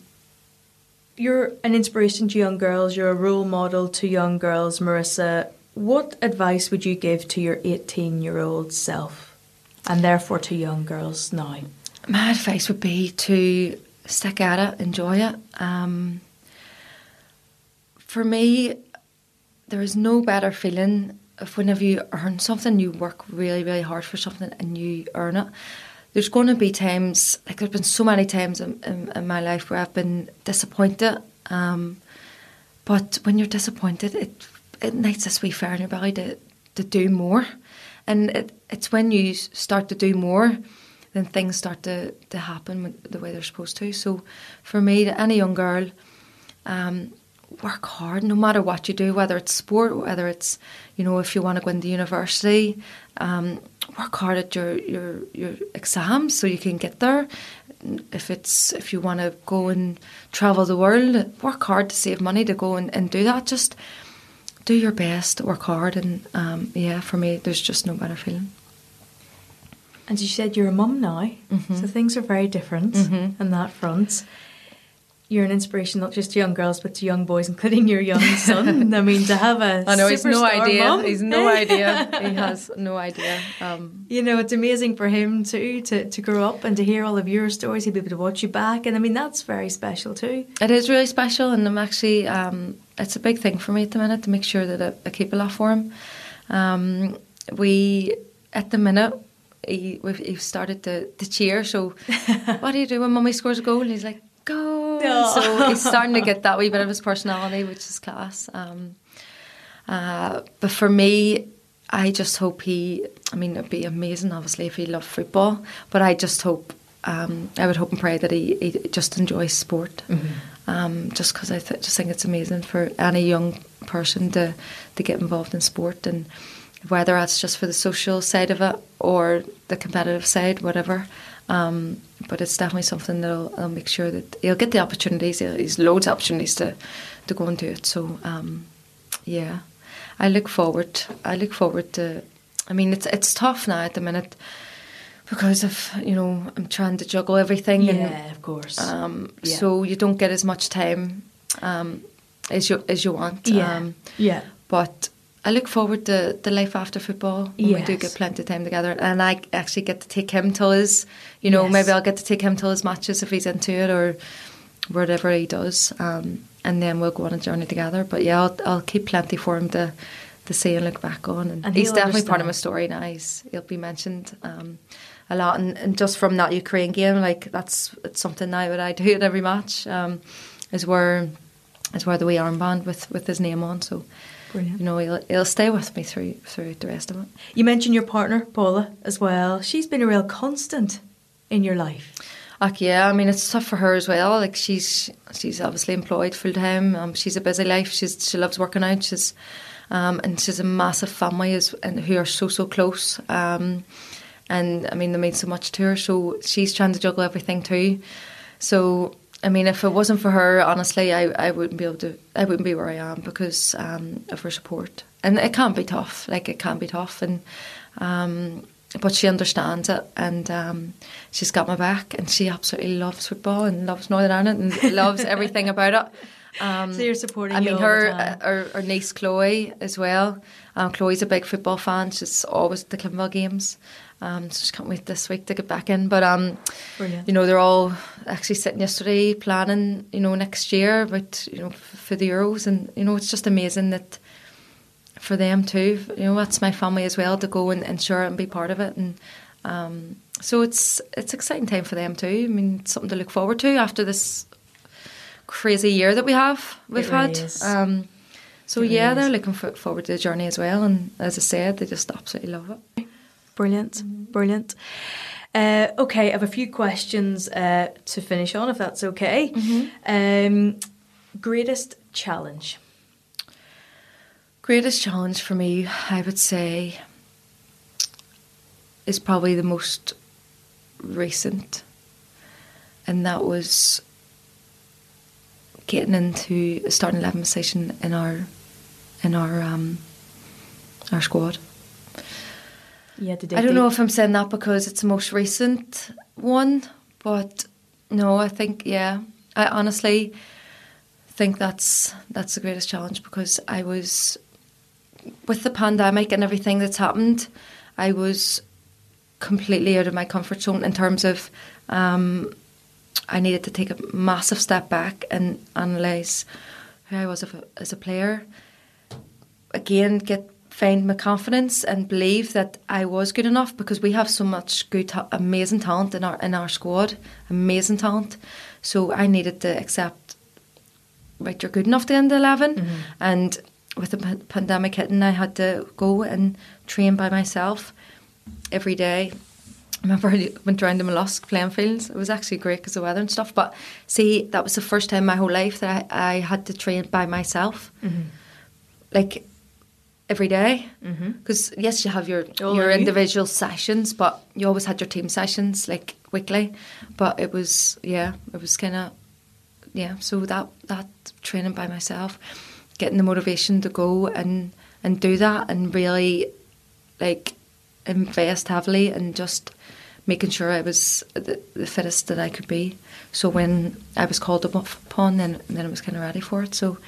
you're 1.16 1.52
an 1.64 1.74
inspiration 1.74 2.28
to 2.28 2.38
young 2.38 2.58
girls. 2.58 2.94
You're 2.94 3.10
a 3.10 3.14
role 3.14 3.46
model 3.46 3.88
to 3.88 4.06
young 4.06 4.38
girls, 4.38 4.78
Marissa. 4.78 5.50
What 5.72 6.16
advice 6.20 6.70
would 6.70 6.84
you 6.84 6.94
give 6.94 7.26
to 7.28 7.40
your 7.40 7.58
18 7.64 8.20
year 8.20 8.38
old 8.38 8.72
self 8.72 9.36
and 9.86 10.04
therefore 10.04 10.38
to 10.40 10.54
young 10.54 10.84
girls 10.84 11.32
now? 11.32 11.60
My 12.06 12.30
advice 12.30 12.68
would 12.68 12.80
be 12.80 13.10
to 13.26 13.80
stick 14.08 14.40
at 14.40 14.58
it, 14.58 14.80
enjoy 14.80 15.18
it. 15.18 15.36
Um, 15.60 16.20
for 17.98 18.24
me, 18.24 18.76
there 19.68 19.82
is 19.82 19.94
no 19.96 20.22
better 20.22 20.50
feeling 20.50 21.18
if 21.40 21.56
whenever 21.56 21.84
you 21.84 22.02
earn 22.12 22.38
something, 22.38 22.80
you 22.80 22.90
work 22.90 23.24
really, 23.28 23.62
really 23.62 23.82
hard 23.82 24.04
for 24.04 24.16
something 24.16 24.52
and 24.58 24.76
you 24.76 25.06
earn 25.14 25.36
it. 25.36 25.46
There's 26.12 26.28
going 26.28 26.48
to 26.48 26.54
be 26.54 26.72
times, 26.72 27.38
like 27.46 27.58
there's 27.58 27.70
been 27.70 27.82
so 27.84 28.02
many 28.02 28.26
times 28.26 28.60
in, 28.60 28.82
in, 28.84 29.12
in 29.14 29.26
my 29.26 29.40
life 29.40 29.70
where 29.70 29.78
I've 29.78 29.94
been 29.94 30.30
disappointed. 30.44 31.22
Um, 31.46 31.98
but 32.84 33.20
when 33.22 33.38
you're 33.38 33.46
disappointed, 33.46 34.14
it 34.14 34.48
it 34.80 34.94
ignites 34.94 35.24
this 35.24 35.42
wee 35.42 35.50
fire 35.50 35.74
in 35.74 35.80
your 35.80 35.88
belly 35.88 36.12
to, 36.12 36.36
to 36.76 36.84
do 36.84 37.08
more. 37.08 37.46
And 38.06 38.30
it, 38.30 38.52
it's 38.70 38.92
when 38.92 39.10
you 39.10 39.34
start 39.34 39.88
to 39.88 39.94
do 39.94 40.14
more, 40.14 40.56
then 41.18 41.26
things 41.26 41.56
start 41.56 41.82
to, 41.82 42.12
to 42.30 42.38
happen 42.38 42.98
the 43.10 43.18
way 43.18 43.32
they're 43.32 43.42
supposed 43.42 43.76
to. 43.78 43.92
So 43.92 44.22
for 44.62 44.80
me, 44.80 45.04
to 45.04 45.20
any 45.20 45.36
young 45.36 45.54
girl, 45.54 45.90
um, 46.64 47.12
work 47.62 47.84
hard 47.86 48.22
no 48.22 48.34
matter 48.34 48.62
what 48.62 48.88
you 48.88 48.94
do, 48.94 49.14
whether 49.14 49.36
it's 49.36 49.52
sport, 49.52 49.96
whether 49.96 50.28
it's, 50.28 50.58
you 50.96 51.04
know, 51.04 51.18
if 51.18 51.34
you 51.34 51.42
want 51.42 51.58
to 51.58 51.64
go 51.64 51.70
into 51.70 51.88
university, 51.88 52.82
um, 53.18 53.60
work 53.98 54.14
hard 54.14 54.38
at 54.38 54.54
your, 54.54 54.78
your, 54.78 55.22
your 55.32 55.54
exams 55.74 56.38
so 56.38 56.46
you 56.46 56.58
can 56.58 56.76
get 56.76 57.00
there. 57.00 57.26
If 58.12 58.30
it's 58.30 58.72
if 58.72 58.92
you 58.92 59.00
want 59.00 59.20
to 59.20 59.34
go 59.46 59.68
and 59.68 59.98
travel 60.32 60.64
the 60.66 60.76
world, 60.76 61.42
work 61.42 61.62
hard 61.62 61.90
to 61.90 61.96
save 61.96 62.20
money 62.20 62.44
to 62.44 62.54
go 62.54 62.76
and, 62.76 62.94
and 62.94 63.08
do 63.08 63.24
that. 63.24 63.46
Just 63.46 63.76
do 64.64 64.74
your 64.74 64.92
best, 64.92 65.40
work 65.40 65.62
hard, 65.62 65.96
and 65.96 66.26
um, 66.34 66.72
yeah, 66.74 67.00
for 67.00 67.16
me, 67.16 67.36
there's 67.36 67.60
just 67.60 67.86
no 67.86 67.94
better 67.94 68.16
feeling. 68.16 68.50
And 70.08 70.18
you 70.20 70.26
said 70.28 70.56
you're 70.56 70.68
a 70.68 70.72
mum 70.72 71.00
now, 71.00 71.30
Mm-hmm. 71.52 71.76
so 71.76 71.86
things 71.86 72.16
are 72.16 72.22
very 72.22 72.48
different 72.48 72.96
on 73.40 73.50
that 73.50 73.70
front. 73.72 74.24
You're 75.30 75.44
an 75.44 75.50
inspiration 75.52 76.00
not 76.00 76.12
just 76.12 76.32
to 76.32 76.38
young 76.38 76.54
girls, 76.54 76.80
but 76.80 76.94
to 76.94 77.04
young 77.04 77.26
boys, 77.26 77.50
including 77.50 77.86
your 77.86 78.00
young 78.00 78.22
son. 78.48 78.94
I 78.94 79.02
mean, 79.02 79.24
to 79.26 79.36
have 79.36 79.60
a 79.60 79.84
I 79.86 79.94
know 79.96 80.08
he's 80.08 80.24
no 80.24 80.42
idea. 80.42 80.84
mum. 80.84 81.04
He's 81.04 81.20
no 81.20 81.46
idea. 81.62 82.08
He 82.22 82.32
has 82.34 82.70
no 82.78 82.96
idea. 82.96 83.38
Um, 83.60 84.06
You 84.08 84.22
know, 84.22 84.38
it's 84.38 84.54
amazing 84.54 84.96
for 84.96 85.08
him 85.08 85.44
too 85.44 85.82
to, 85.82 86.08
to 86.08 86.22
grow 86.22 86.42
up 86.48 86.64
and 86.64 86.74
to 86.78 86.84
hear 86.84 87.04
all 87.04 87.18
of 87.18 87.28
your 87.28 87.50
stories. 87.50 87.84
He'll 87.84 87.92
be 87.92 88.00
able 88.00 88.08
to 88.08 88.16
watch 88.16 88.42
you 88.42 88.48
back, 88.48 88.86
and 88.86 88.96
I 88.96 89.00
mean 89.00 89.12
that's 89.12 89.42
very 89.42 89.68
special 89.68 90.14
too. 90.14 90.46
It 90.62 90.70
is 90.70 90.88
really 90.88 91.04
special, 91.06 91.50
and 91.50 91.66
I'm 91.68 91.76
actually 91.76 92.26
um, 92.26 92.78
it's 92.96 93.16
a 93.16 93.20
big 93.20 93.38
thing 93.38 93.58
for 93.58 93.72
me 93.72 93.82
at 93.82 93.90
the 93.90 93.98
minute 93.98 94.22
to 94.22 94.30
make 94.30 94.44
sure 94.44 94.64
that 94.64 94.80
I, 94.80 94.94
I 95.08 95.10
keep 95.10 95.34
a 95.34 95.36
lot 95.36 95.52
for 95.52 95.70
him. 95.72 95.92
Um, 96.48 97.18
we 97.52 98.14
at 98.54 98.70
the 98.70 98.78
minute 98.78 99.12
he 99.68 100.00
we've, 100.02 100.40
started 100.42 100.82
to, 100.84 101.06
to 101.06 101.30
cheer. 101.30 101.64
So 101.64 101.90
what 102.60 102.72
do 102.72 102.78
you 102.78 102.86
do 102.86 103.00
when 103.00 103.12
mummy 103.12 103.32
scores 103.32 103.58
a 103.58 103.62
goal? 103.62 103.82
He's 103.82 104.04
like 104.04 104.22
go. 104.44 104.98
Aw. 104.98 105.34
So 105.34 105.68
he's 105.68 105.82
starting 105.82 106.14
to 106.14 106.20
get 106.20 106.42
that 106.42 106.58
wee 106.58 106.70
bit 106.70 106.80
of 106.80 106.88
his 106.88 107.00
personality, 107.00 107.64
which 107.64 107.78
is 107.78 107.98
class. 107.98 108.48
Um, 108.52 108.96
uh, 109.86 110.42
but 110.60 110.70
for 110.70 110.88
me, 110.88 111.48
I 111.90 112.10
just 112.10 112.36
hope 112.38 112.62
he. 112.62 113.06
I 113.32 113.36
mean, 113.36 113.56
it'd 113.56 113.70
be 113.70 113.84
amazing, 113.84 114.32
obviously, 114.32 114.66
if 114.66 114.76
he 114.76 114.86
loved 114.86 115.06
football. 115.06 115.64
But 115.90 116.02
I 116.02 116.14
just 116.14 116.42
hope. 116.42 116.72
Um, 117.04 117.50
I 117.56 117.66
would 117.66 117.76
hope 117.76 117.90
and 117.90 118.00
pray 118.00 118.18
that 118.18 118.32
he, 118.32 118.56
he 118.56 118.88
just 118.88 119.18
enjoys 119.18 119.52
sport. 119.52 120.02
Um, 120.66 121.10
just 121.12 121.32
because 121.32 121.50
I 121.50 121.60
th- 121.60 121.80
just 121.80 121.96
think 121.96 122.10
it's 122.10 122.24
amazing 122.24 122.62
for 122.62 122.90
any 122.98 123.26
young 123.26 123.58
person 123.86 124.30
to 124.32 124.54
to 124.96 125.02
get 125.02 125.20
involved 125.20 125.54
in 125.54 125.60
sport 125.60 126.06
and 126.06 126.26
whether 126.88 127.14
that's 127.14 127.40
just 127.40 127.58
for 127.58 127.66
the 127.66 127.72
social 127.72 128.20
side 128.20 128.50
of 128.50 128.60
it 128.60 128.76
or 129.00 129.42
the 129.68 129.76
competitive 129.76 130.24
side, 130.26 130.60
whatever. 130.60 131.06
Um, 131.48 132.00
but 132.28 132.40
it's 132.40 132.56
definitely 132.56 132.82
something 132.82 133.20
that 133.22 133.30
I'll, 133.30 133.68
make 133.68 133.88
sure 133.88 134.10
that 134.10 134.36
he'll 134.42 134.54
get 134.54 134.70
the 134.70 134.78
opportunities. 134.80 135.38
He's 135.38 135.78
loads 135.78 136.06
of 136.06 136.12
opportunities 136.12 136.54
to 136.56 136.74
to 137.26 137.34
go 137.34 137.46
and 137.46 137.56
do 137.58 137.66
it. 137.68 137.86
So 137.86 138.18
um, 138.22 138.66
yeah, 139.24 139.60
I 140.18 140.28
look 140.28 140.48
forward. 140.48 141.02
I 141.24 141.36
look 141.36 141.52
forward 141.54 141.92
to. 141.94 142.22
I 142.68 142.74
mean, 142.74 142.92
it's 142.92 143.06
it's 143.06 143.32
tough 143.34 143.66
now 143.66 143.80
at 143.84 143.94
the 143.94 144.00
minute 144.00 144.36
because 145.30 145.64
of 145.64 145.90
you 146.04 146.14
know 146.14 146.52
I'm 146.56 146.66
trying 146.68 146.98
to 146.98 147.04
juggle 147.06 147.36
everything 147.36 147.88
and 147.88 147.98
Yeah, 147.98 148.30
of 148.30 148.42
course. 148.42 148.78
um, 148.78 149.30
Yeah. 149.42 149.56
so 149.56 149.84
you 149.84 149.96
don't 149.96 150.18
get 150.18 150.30
as 150.30 150.44
much 150.44 150.68
time 150.68 151.22
um, 151.62 152.02
as 152.50 152.68
you 152.68 152.84
as 152.88 153.04
you 153.04 153.12
want. 153.14 153.48
yeah, 153.48 153.76
Um, 153.76 153.94
yeah. 154.18 154.42
but 154.68 155.08
I 155.48 155.50
look 155.50 155.66
forward 155.66 156.04
to 156.06 156.38
the 156.42 156.50
life 156.50 156.76
after 156.76 157.00
football. 157.00 157.52
When 157.56 157.72
We 157.72 157.82
do 157.82 157.96
get 157.96 158.14
plenty 158.14 158.42
of 158.42 158.46
time 158.48 158.64
together, 158.64 158.94
and 158.98 159.22
I 159.22 159.40
actually 159.54 159.86
get 159.90 160.02
to 160.02 160.08
take 160.08 160.30
him 160.30 160.52
to 160.54 160.70
his. 160.70 161.06
You 161.40 161.50
know, 161.50 161.62
Yes. 161.64 161.72
maybe 161.72 161.90
I'll 161.90 162.02
get 162.10 162.18
to 162.18 162.24
take 162.24 162.42
him 162.42 162.54
to 162.56 162.66
his 162.68 162.84
matches 162.84 163.22
if 163.22 163.30
he's 163.30 163.46
into 163.46 163.72
it 163.72 163.88
or 163.88 164.16
whatever 164.92 165.30
he 165.32 165.46
does, 165.46 165.92
um, 165.98 166.44
and 166.64 166.82
then 166.82 167.00
we'll 167.00 167.12
go 167.12 167.24
on 167.24 167.32
a 167.32 167.38
journey 167.38 167.64
together. 167.64 168.04
But 168.04 168.24
yeah, 168.24 168.42
I'll, 168.42 168.56
I'll 168.66 168.82
keep 168.82 169.06
plenty 169.06 169.36
for 169.36 169.56
him 169.56 169.68
to 169.70 169.92
to 170.44 170.54
see 170.54 170.74
and 170.76 170.84
look 170.84 171.00
back 171.00 171.28
on. 171.28 171.50
And, 171.50 171.64
And 171.66 171.76
he's 171.76 171.92
definitely 171.92 172.28
part 172.28 172.40
of 172.40 172.46
my 172.46 172.52
story 172.52 172.88
now. 172.88 173.02
He's, 173.02 173.44
he'll 173.50 173.60
be 173.76 173.76
mentioned 173.76 174.34
um, 174.42 174.78
a 175.28 175.36
lot. 175.36 175.60
And, 175.60 175.76
and 175.78 175.98
just 175.98 176.16
from 176.18 176.36
that 176.38 176.52
Ukraine 176.52 176.92
game, 176.92 177.20
like 177.20 177.50
that's 177.52 177.94
it's 178.04 178.20
something 178.20 178.50
now 178.50 178.68
that 178.68 178.80
I 178.80 178.92
do 178.92 179.14
at 179.14 179.22
every 179.22 179.40
match. 179.42 179.86
Um, 179.86 180.20
is 180.72 180.86
where 180.86 181.28
is 181.94 182.04
where 182.04 182.18
the 182.18 182.26
wee 182.26 182.36
armband 182.36 182.84
with 182.84 183.10
with 183.10 183.26
his 183.26 183.40
name 183.40 183.62
on. 183.62 183.80
So 183.80 184.04
Brilliant. 184.52 184.78
you 184.78 184.84
know 184.84 184.98
he'll 184.98 185.22
he'll 185.28 185.44
stay 185.44 185.70
with 185.70 185.94
me 185.96 186.02
through 186.02 186.34
through 186.44 186.74
the 186.74 186.86
rest 186.86 187.10
of 187.10 187.22
it. 187.22 187.28
You 187.54 187.64
mentioned 187.64 187.94
your 187.94 188.04
partner, 188.04 188.44
Paula, 188.44 188.92
as 189.02 189.20
well. 189.20 189.60
She's 189.60 189.86
been 189.86 190.02
a 190.02 190.06
real 190.06 190.22
constant 190.22 191.00
in 191.50 191.64
your 191.64 191.74
life. 191.74 192.14
Like 192.60 192.80
yeah, 192.80 193.08
I 193.08 193.12
mean 193.12 193.28
it's 193.28 193.50
tough 193.50 193.64
for 193.64 193.76
her 193.76 193.94
as 193.94 194.08
well. 194.08 194.30
Like 194.30 194.56
she's 194.56 195.10
she's 195.32 195.60
obviously 195.60 195.94
employed 195.94 196.34
full 196.34 196.52
time. 196.52 196.96
Um, 196.96 197.14
she's 197.14 197.36
a 197.36 197.40
busy 197.40 197.64
life. 197.64 197.92
She's 197.92 198.28
she 198.28 198.36
loves 198.38 198.58
working 198.58 198.82
out. 198.82 199.04
She's 199.04 199.34
um, 199.90 200.20
and 200.24 200.40
she's 200.40 200.60
a 200.60 200.64
massive 200.64 201.10
family 201.10 201.54
as 201.54 201.74
and 201.82 202.00
who 202.00 202.16
are 202.16 202.24
so 202.24 202.48
so 202.48 202.66
close. 202.66 203.20
Um, 203.28 203.84
and 204.50 204.88
I 204.90 204.94
mean 204.94 205.12
they 205.12 205.18
mean 205.18 205.34
so 205.34 205.46
much 205.46 205.70
to 205.72 205.82
her. 205.84 205.96
So 205.96 206.38
she's 206.42 206.74
trying 206.74 206.92
to 206.94 207.00
juggle 207.00 207.22
everything 207.22 207.62
too. 207.62 208.00
So 208.58 209.14
I 209.42 209.50
mean, 209.50 209.66
if 209.68 209.84
it 209.84 209.90
wasn't 209.90 210.20
for 210.20 210.30
her, 210.30 210.60
honestly, 210.60 211.12
I, 211.12 211.26
I 211.26 211.50
wouldn't 211.52 211.78
be 211.78 211.84
able 211.84 211.96
to. 211.98 212.18
I 212.34 212.44
wouldn't 212.44 212.64
be 212.64 212.74
where 212.74 212.88
I 212.88 212.94
am 212.94 213.20
because 213.20 213.74
um, 213.78 214.24
of 214.30 214.40
her 214.40 214.50
support. 214.50 215.04
And 215.22 215.38
it 215.38 215.52
can't 215.52 215.76
be 215.76 215.84
tough. 215.84 216.26
Like 216.28 216.48
it 216.48 216.58
can't 216.58 216.80
be 216.80 216.88
tough, 216.88 217.22
and 217.22 217.40
um, 217.98 218.66
but 219.00 219.14
she 219.14 219.28
understands 219.28 219.88
it, 219.88 220.04
and 220.16 220.50
um, 220.50 220.94
she's 221.30 221.50
got 221.50 221.68
my 221.68 221.76
back, 221.76 222.14
and 222.18 222.28
she 222.28 222.48
absolutely 222.48 222.96
loves 222.96 223.28
football 223.28 223.64
and 223.64 223.86
loves 223.86 224.10
Northern 224.10 224.30
Ireland 224.30 224.78
and 224.82 224.92
loves 224.94 225.24
everything 225.24 225.68
about 225.68 225.94
it. 225.94 226.62
Um, 226.62 226.92
So 226.92 227.02
you're 227.02 227.14
supporting 227.14 227.56
I 227.56 227.60
mean, 227.60 227.76
her, 227.76 228.08
uh, 228.08 228.36
her, 228.40 228.64
her 228.74 228.82
niece 228.82 229.12
Chloe 229.12 229.72
as 229.80 229.98
well. 229.98 230.42
Um, 230.74 230.92
Chloe's 230.92 231.22
a 231.22 231.26
big 231.26 231.44
football 231.44 231.76
fan. 231.76 232.10
She's 232.10 232.44
always 232.44 232.84
at 232.84 232.90
the 232.90 232.96
Cliftonville 232.96 233.30
games. 233.30 233.78
Um, 234.20 234.50
so 234.50 234.66
she 234.66 234.72
can't 234.72 234.88
wait 234.88 235.06
this 235.06 235.28
week 235.28 235.46
to 235.46 235.54
get 235.54 235.68
back 235.68 235.88
in. 235.88 236.08
But 236.08 236.22
um, 236.24 236.58
Brilliant. 236.96 237.28
you 237.28 237.34
know, 237.34 237.46
they're 237.46 237.58
all 237.58 237.92
actually 238.26 238.56
sitting 238.56 238.80
yesterday 238.80 239.34
planning, 239.34 240.06
you 240.12 240.20
know, 240.20 240.34
next 240.34 240.72
year 240.72 241.02
about 241.02 241.46
you 241.52 241.60
know 241.60 241.68
f- 241.68 241.76
for 241.76 242.16
the 242.16 242.28
Euros, 242.28 242.66
and 242.66 242.90
you 242.96 243.04
know, 243.04 243.14
it's 243.16 243.30
just 243.30 243.46
amazing 243.46 243.90
that 243.90 244.18
for 245.20 245.36
them 245.36 245.62
too. 245.64 246.04
You 246.16 246.24
know, 246.24 246.34
that's 246.34 246.60
my 246.60 246.72
family 246.72 247.04
as 247.04 247.16
well 247.16 247.38
to 247.38 247.46
go 247.46 247.70
and, 247.70 247.84
and 247.84 248.02
share 248.02 248.24
it 248.24 248.28
and 248.28 248.36
be 248.36 248.46
part 248.46 248.70
of 248.72 248.80
it, 248.80 248.96
and 248.96 249.14
um, 249.64 250.16
so 250.40 250.62
it's 250.62 251.00
it's 251.16 251.32
exciting 251.32 251.66
time 251.66 251.84
for 251.84 251.94
them 251.94 252.16
too. 252.16 252.44
I 252.44 252.52
mean, 252.52 252.80
it's 252.80 252.92
something 252.92 253.10
to 253.10 253.16
look 253.16 253.30
forward 253.30 253.60
to 253.60 253.76
after 253.76 254.04
this 254.04 254.46
crazy 255.46 255.92
year 255.92 256.14
that 256.14 256.24
we 256.24 256.32
have 256.32 256.76
we've 256.88 257.10
really 257.10 257.34
had. 257.38 257.52
Um, 257.62 258.08
so 258.66 258.82
It 258.82 258.90
yeah, 258.90 259.14
they're 259.14 259.30
looking 259.30 259.54
for, 259.54 259.72
forward 259.72 260.04
to 260.06 260.12
the 260.12 260.18
journey 260.18 260.46
as 260.46 260.58
well, 260.58 260.82
and 260.82 261.10
as 261.18 261.38
I 261.38 261.40
said, 261.40 261.78
they 261.78 261.86
just 261.86 262.10
absolutely 262.10 262.52
love 262.52 262.78
it. 262.96 263.06
Brilliant, 263.58 264.04
brilliant. 264.30 264.76
Uh, 265.52 265.88
okay, 265.98 266.28
I 266.28 266.30
have 266.30 266.44
a 266.44 266.46
few 266.46 266.70
questions 266.70 267.48
uh, 267.48 267.88
to 268.04 268.20
finish 268.20 268.54
on, 268.54 268.68
if 268.68 268.78
that's 268.78 269.02
okay. 269.02 269.52
Um, 270.06 270.78
greatest 271.40 271.96
challenge. 272.12 272.78
Greatest 274.62 275.02
challenge 275.02 275.42
for 275.42 275.56
me, 275.56 275.88
I 276.08 276.22
would 276.22 276.38
say, 276.38 277.00
is 279.06 279.18
probably 279.18 279.56
the 279.56 279.64
most 279.64 280.14
recent, 281.02 281.82
and 283.08 283.26
that 283.26 283.44
was 283.44 284.00
getting 285.88 286.14
into 286.14 286.80
a 286.86 286.92
starting 286.92 287.18
eleven 287.18 287.40
position 287.40 287.98
in 288.04 288.12
our 288.12 288.46
in 289.24 289.34
our 289.34 289.60
um, 289.62 289.98
our 291.10 291.20
squad. 291.20 291.58
Had 293.24 293.52
I 293.54 293.60
don't 293.62 293.74
know 293.74 293.86
if 293.86 293.98
I'm 293.98 294.08
saying 294.08 294.32
that 294.32 294.48
because 294.48 294.86
it's 294.86 295.00
the 295.00 295.06
most 295.06 295.32
recent 295.32 296.10
one, 296.36 296.84
but 297.22 297.66
no, 298.10 298.36
I 298.36 298.48
think 298.48 298.82
yeah. 298.86 299.20
I 299.56 299.66
honestly 299.66 300.34
think 301.28 301.58
that's 301.58 302.14
that's 302.30 302.54
the 302.54 302.60
greatest 302.60 302.88
challenge 302.88 303.22
because 303.22 303.60
I 303.66 303.82
was 303.82 304.38
with 305.46 305.62
the 305.62 305.70
pandemic 305.70 306.32
and 306.32 306.42
everything 306.44 306.78
that's 306.78 306.96
happened, 306.96 307.48
I 307.96 308.12
was 308.12 308.62
completely 309.40 309.98
out 309.98 310.06
of 310.06 310.14
my 310.14 310.24
comfort 310.24 310.62
zone 310.62 310.84
in 310.84 310.92
terms 310.92 311.24
of 311.24 311.50
um, 311.88 312.52
I 313.28 313.40
needed 313.40 313.64
to 313.64 313.70
take 313.70 313.90
a 313.90 313.96
massive 314.14 314.60
step 314.60 314.88
back 314.88 315.24
and 315.30 315.64
analyze 315.76 316.44
who 317.06 317.16
I 317.16 317.26
was 317.26 317.44
as 317.76 317.92
a 317.92 317.96
player. 317.96 318.44
Again, 319.72 320.18
get 320.18 320.50
find 320.78 321.04
my 321.06 321.14
confidence 321.14 321.82
and 321.82 322.06
believe 322.06 322.52
that 322.52 322.78
I 322.88 323.04
was 323.04 323.32
good 323.32 323.46
enough 323.46 323.76
because 323.76 324.00
we 324.00 324.12
have 324.12 324.30
so 324.30 324.44
much 324.44 324.88
good, 324.90 325.12
amazing 325.32 325.80
talent 325.80 326.14
in 326.14 326.22
our 326.22 326.38
in 326.40 326.54
our 326.54 326.68
squad, 326.68 327.16
amazing 327.50 327.98
talent. 327.98 328.36
So 328.80 329.12
I 329.12 329.26
needed 329.26 329.60
to 329.60 329.68
accept, 329.82 330.36
right, 331.40 331.60
you're 331.60 331.72
good 331.72 331.88
enough 331.88 332.06
to 332.06 332.14
end 332.14 332.30
the 332.30 332.36
11 332.36 332.74
mm-hmm. 332.74 332.96
and 333.18 333.58
with 333.96 334.10
the 334.10 334.18
pan- 334.18 334.44
pandemic 334.48 334.94
hitting, 334.94 335.22
I 335.22 335.30
had 335.30 335.56
to 335.56 335.86
go 335.96 336.22
and 336.22 336.56
train 336.86 337.16
by 337.16 337.28
myself 337.28 337.92
every 338.70 338.94
day. 338.94 339.32
I 339.32 340.02
remember 340.02 340.28
I 340.28 340.50
went 340.64 340.80
around 340.80 340.98
the 340.98 341.04
Mallusk 341.04 341.48
playing 341.48 341.70
fields. 341.70 342.08
It 342.08 342.16
was 342.16 342.30
actually 342.30 342.58
great 342.58 342.78
because 342.78 342.94
of 342.94 343.00
the 343.00 343.06
weather 343.08 343.20
and 343.20 343.30
stuff. 343.30 343.52
But 343.52 343.74
see, 344.06 344.44
that 344.52 344.62
was 344.62 344.76
the 344.76 344.80
first 344.80 345.10
time 345.10 345.24
in 345.24 345.26
my 345.26 345.34
whole 345.34 345.50
life 345.50 345.80
that 345.80 346.06
I, 346.10 346.34
I 346.34 346.40
had 346.40 346.66
to 346.66 346.72
train 346.72 347.08
by 347.10 347.26
myself, 347.26 347.90
mm-hmm. 348.00 348.28
like 349.12 349.44
every 350.28 350.48
day. 350.48 350.88
Because 351.02 351.72
yes, 351.78 352.04
you 352.04 352.10
have 352.10 352.28
your 352.28 352.44
All 352.62 352.74
your 352.74 352.90
of 352.90 352.94
you. 352.94 352.98
individual 353.00 353.46
sessions, 353.46 354.12
but 354.14 354.40
you 354.54 354.66
always 354.66 354.84
had 354.86 355.00
your 355.00 355.08
team 355.08 355.28
sessions 355.28 355.88
like 355.88 356.14
weekly. 356.32 356.74
But 357.16 357.40
it 357.40 357.52
was 357.52 357.98
yeah, 358.02 358.34
it 358.52 358.60
was 358.60 358.76
kind 358.76 358.94
of 358.94 359.12
yeah. 359.94 360.16
So 360.20 360.40
that 360.46 360.68
that 360.86 361.06
training 361.42 361.72
by 361.72 361.86
myself, 361.86 362.38
getting 362.98 363.16
the 363.18 363.24
motivation 363.24 363.80
to 363.82 363.88
go 363.88 364.26
and 364.26 364.72
and 365.02 365.20
do 365.20 365.36
that, 365.38 365.70
and 365.70 365.94
really 365.94 366.46
like 367.20 367.54
invest 368.06 368.68
heavily 368.68 369.08
and 369.12 369.34
just 369.36 369.70
making 370.26 370.50
sure 370.50 370.70
I 370.70 370.82
was 370.82 371.24
the, 371.34 371.58
the 371.74 371.86
fittest 371.86 372.28
that 372.28 372.38
I 372.38 372.48
could 372.50 372.68
be. 372.68 372.96
So 373.32 373.48
when 373.48 373.96
I 374.16 374.26
was 374.26 374.38
called 374.38 374.64
upon, 374.64 375.36
then 375.38 375.60
then 375.70 375.86
I 375.86 375.88
was 375.88 376.00
kind 376.00 376.16
of 376.16 376.22
ready 376.22 376.40
for 376.40 376.62
it. 376.62 376.74
So 376.74 376.98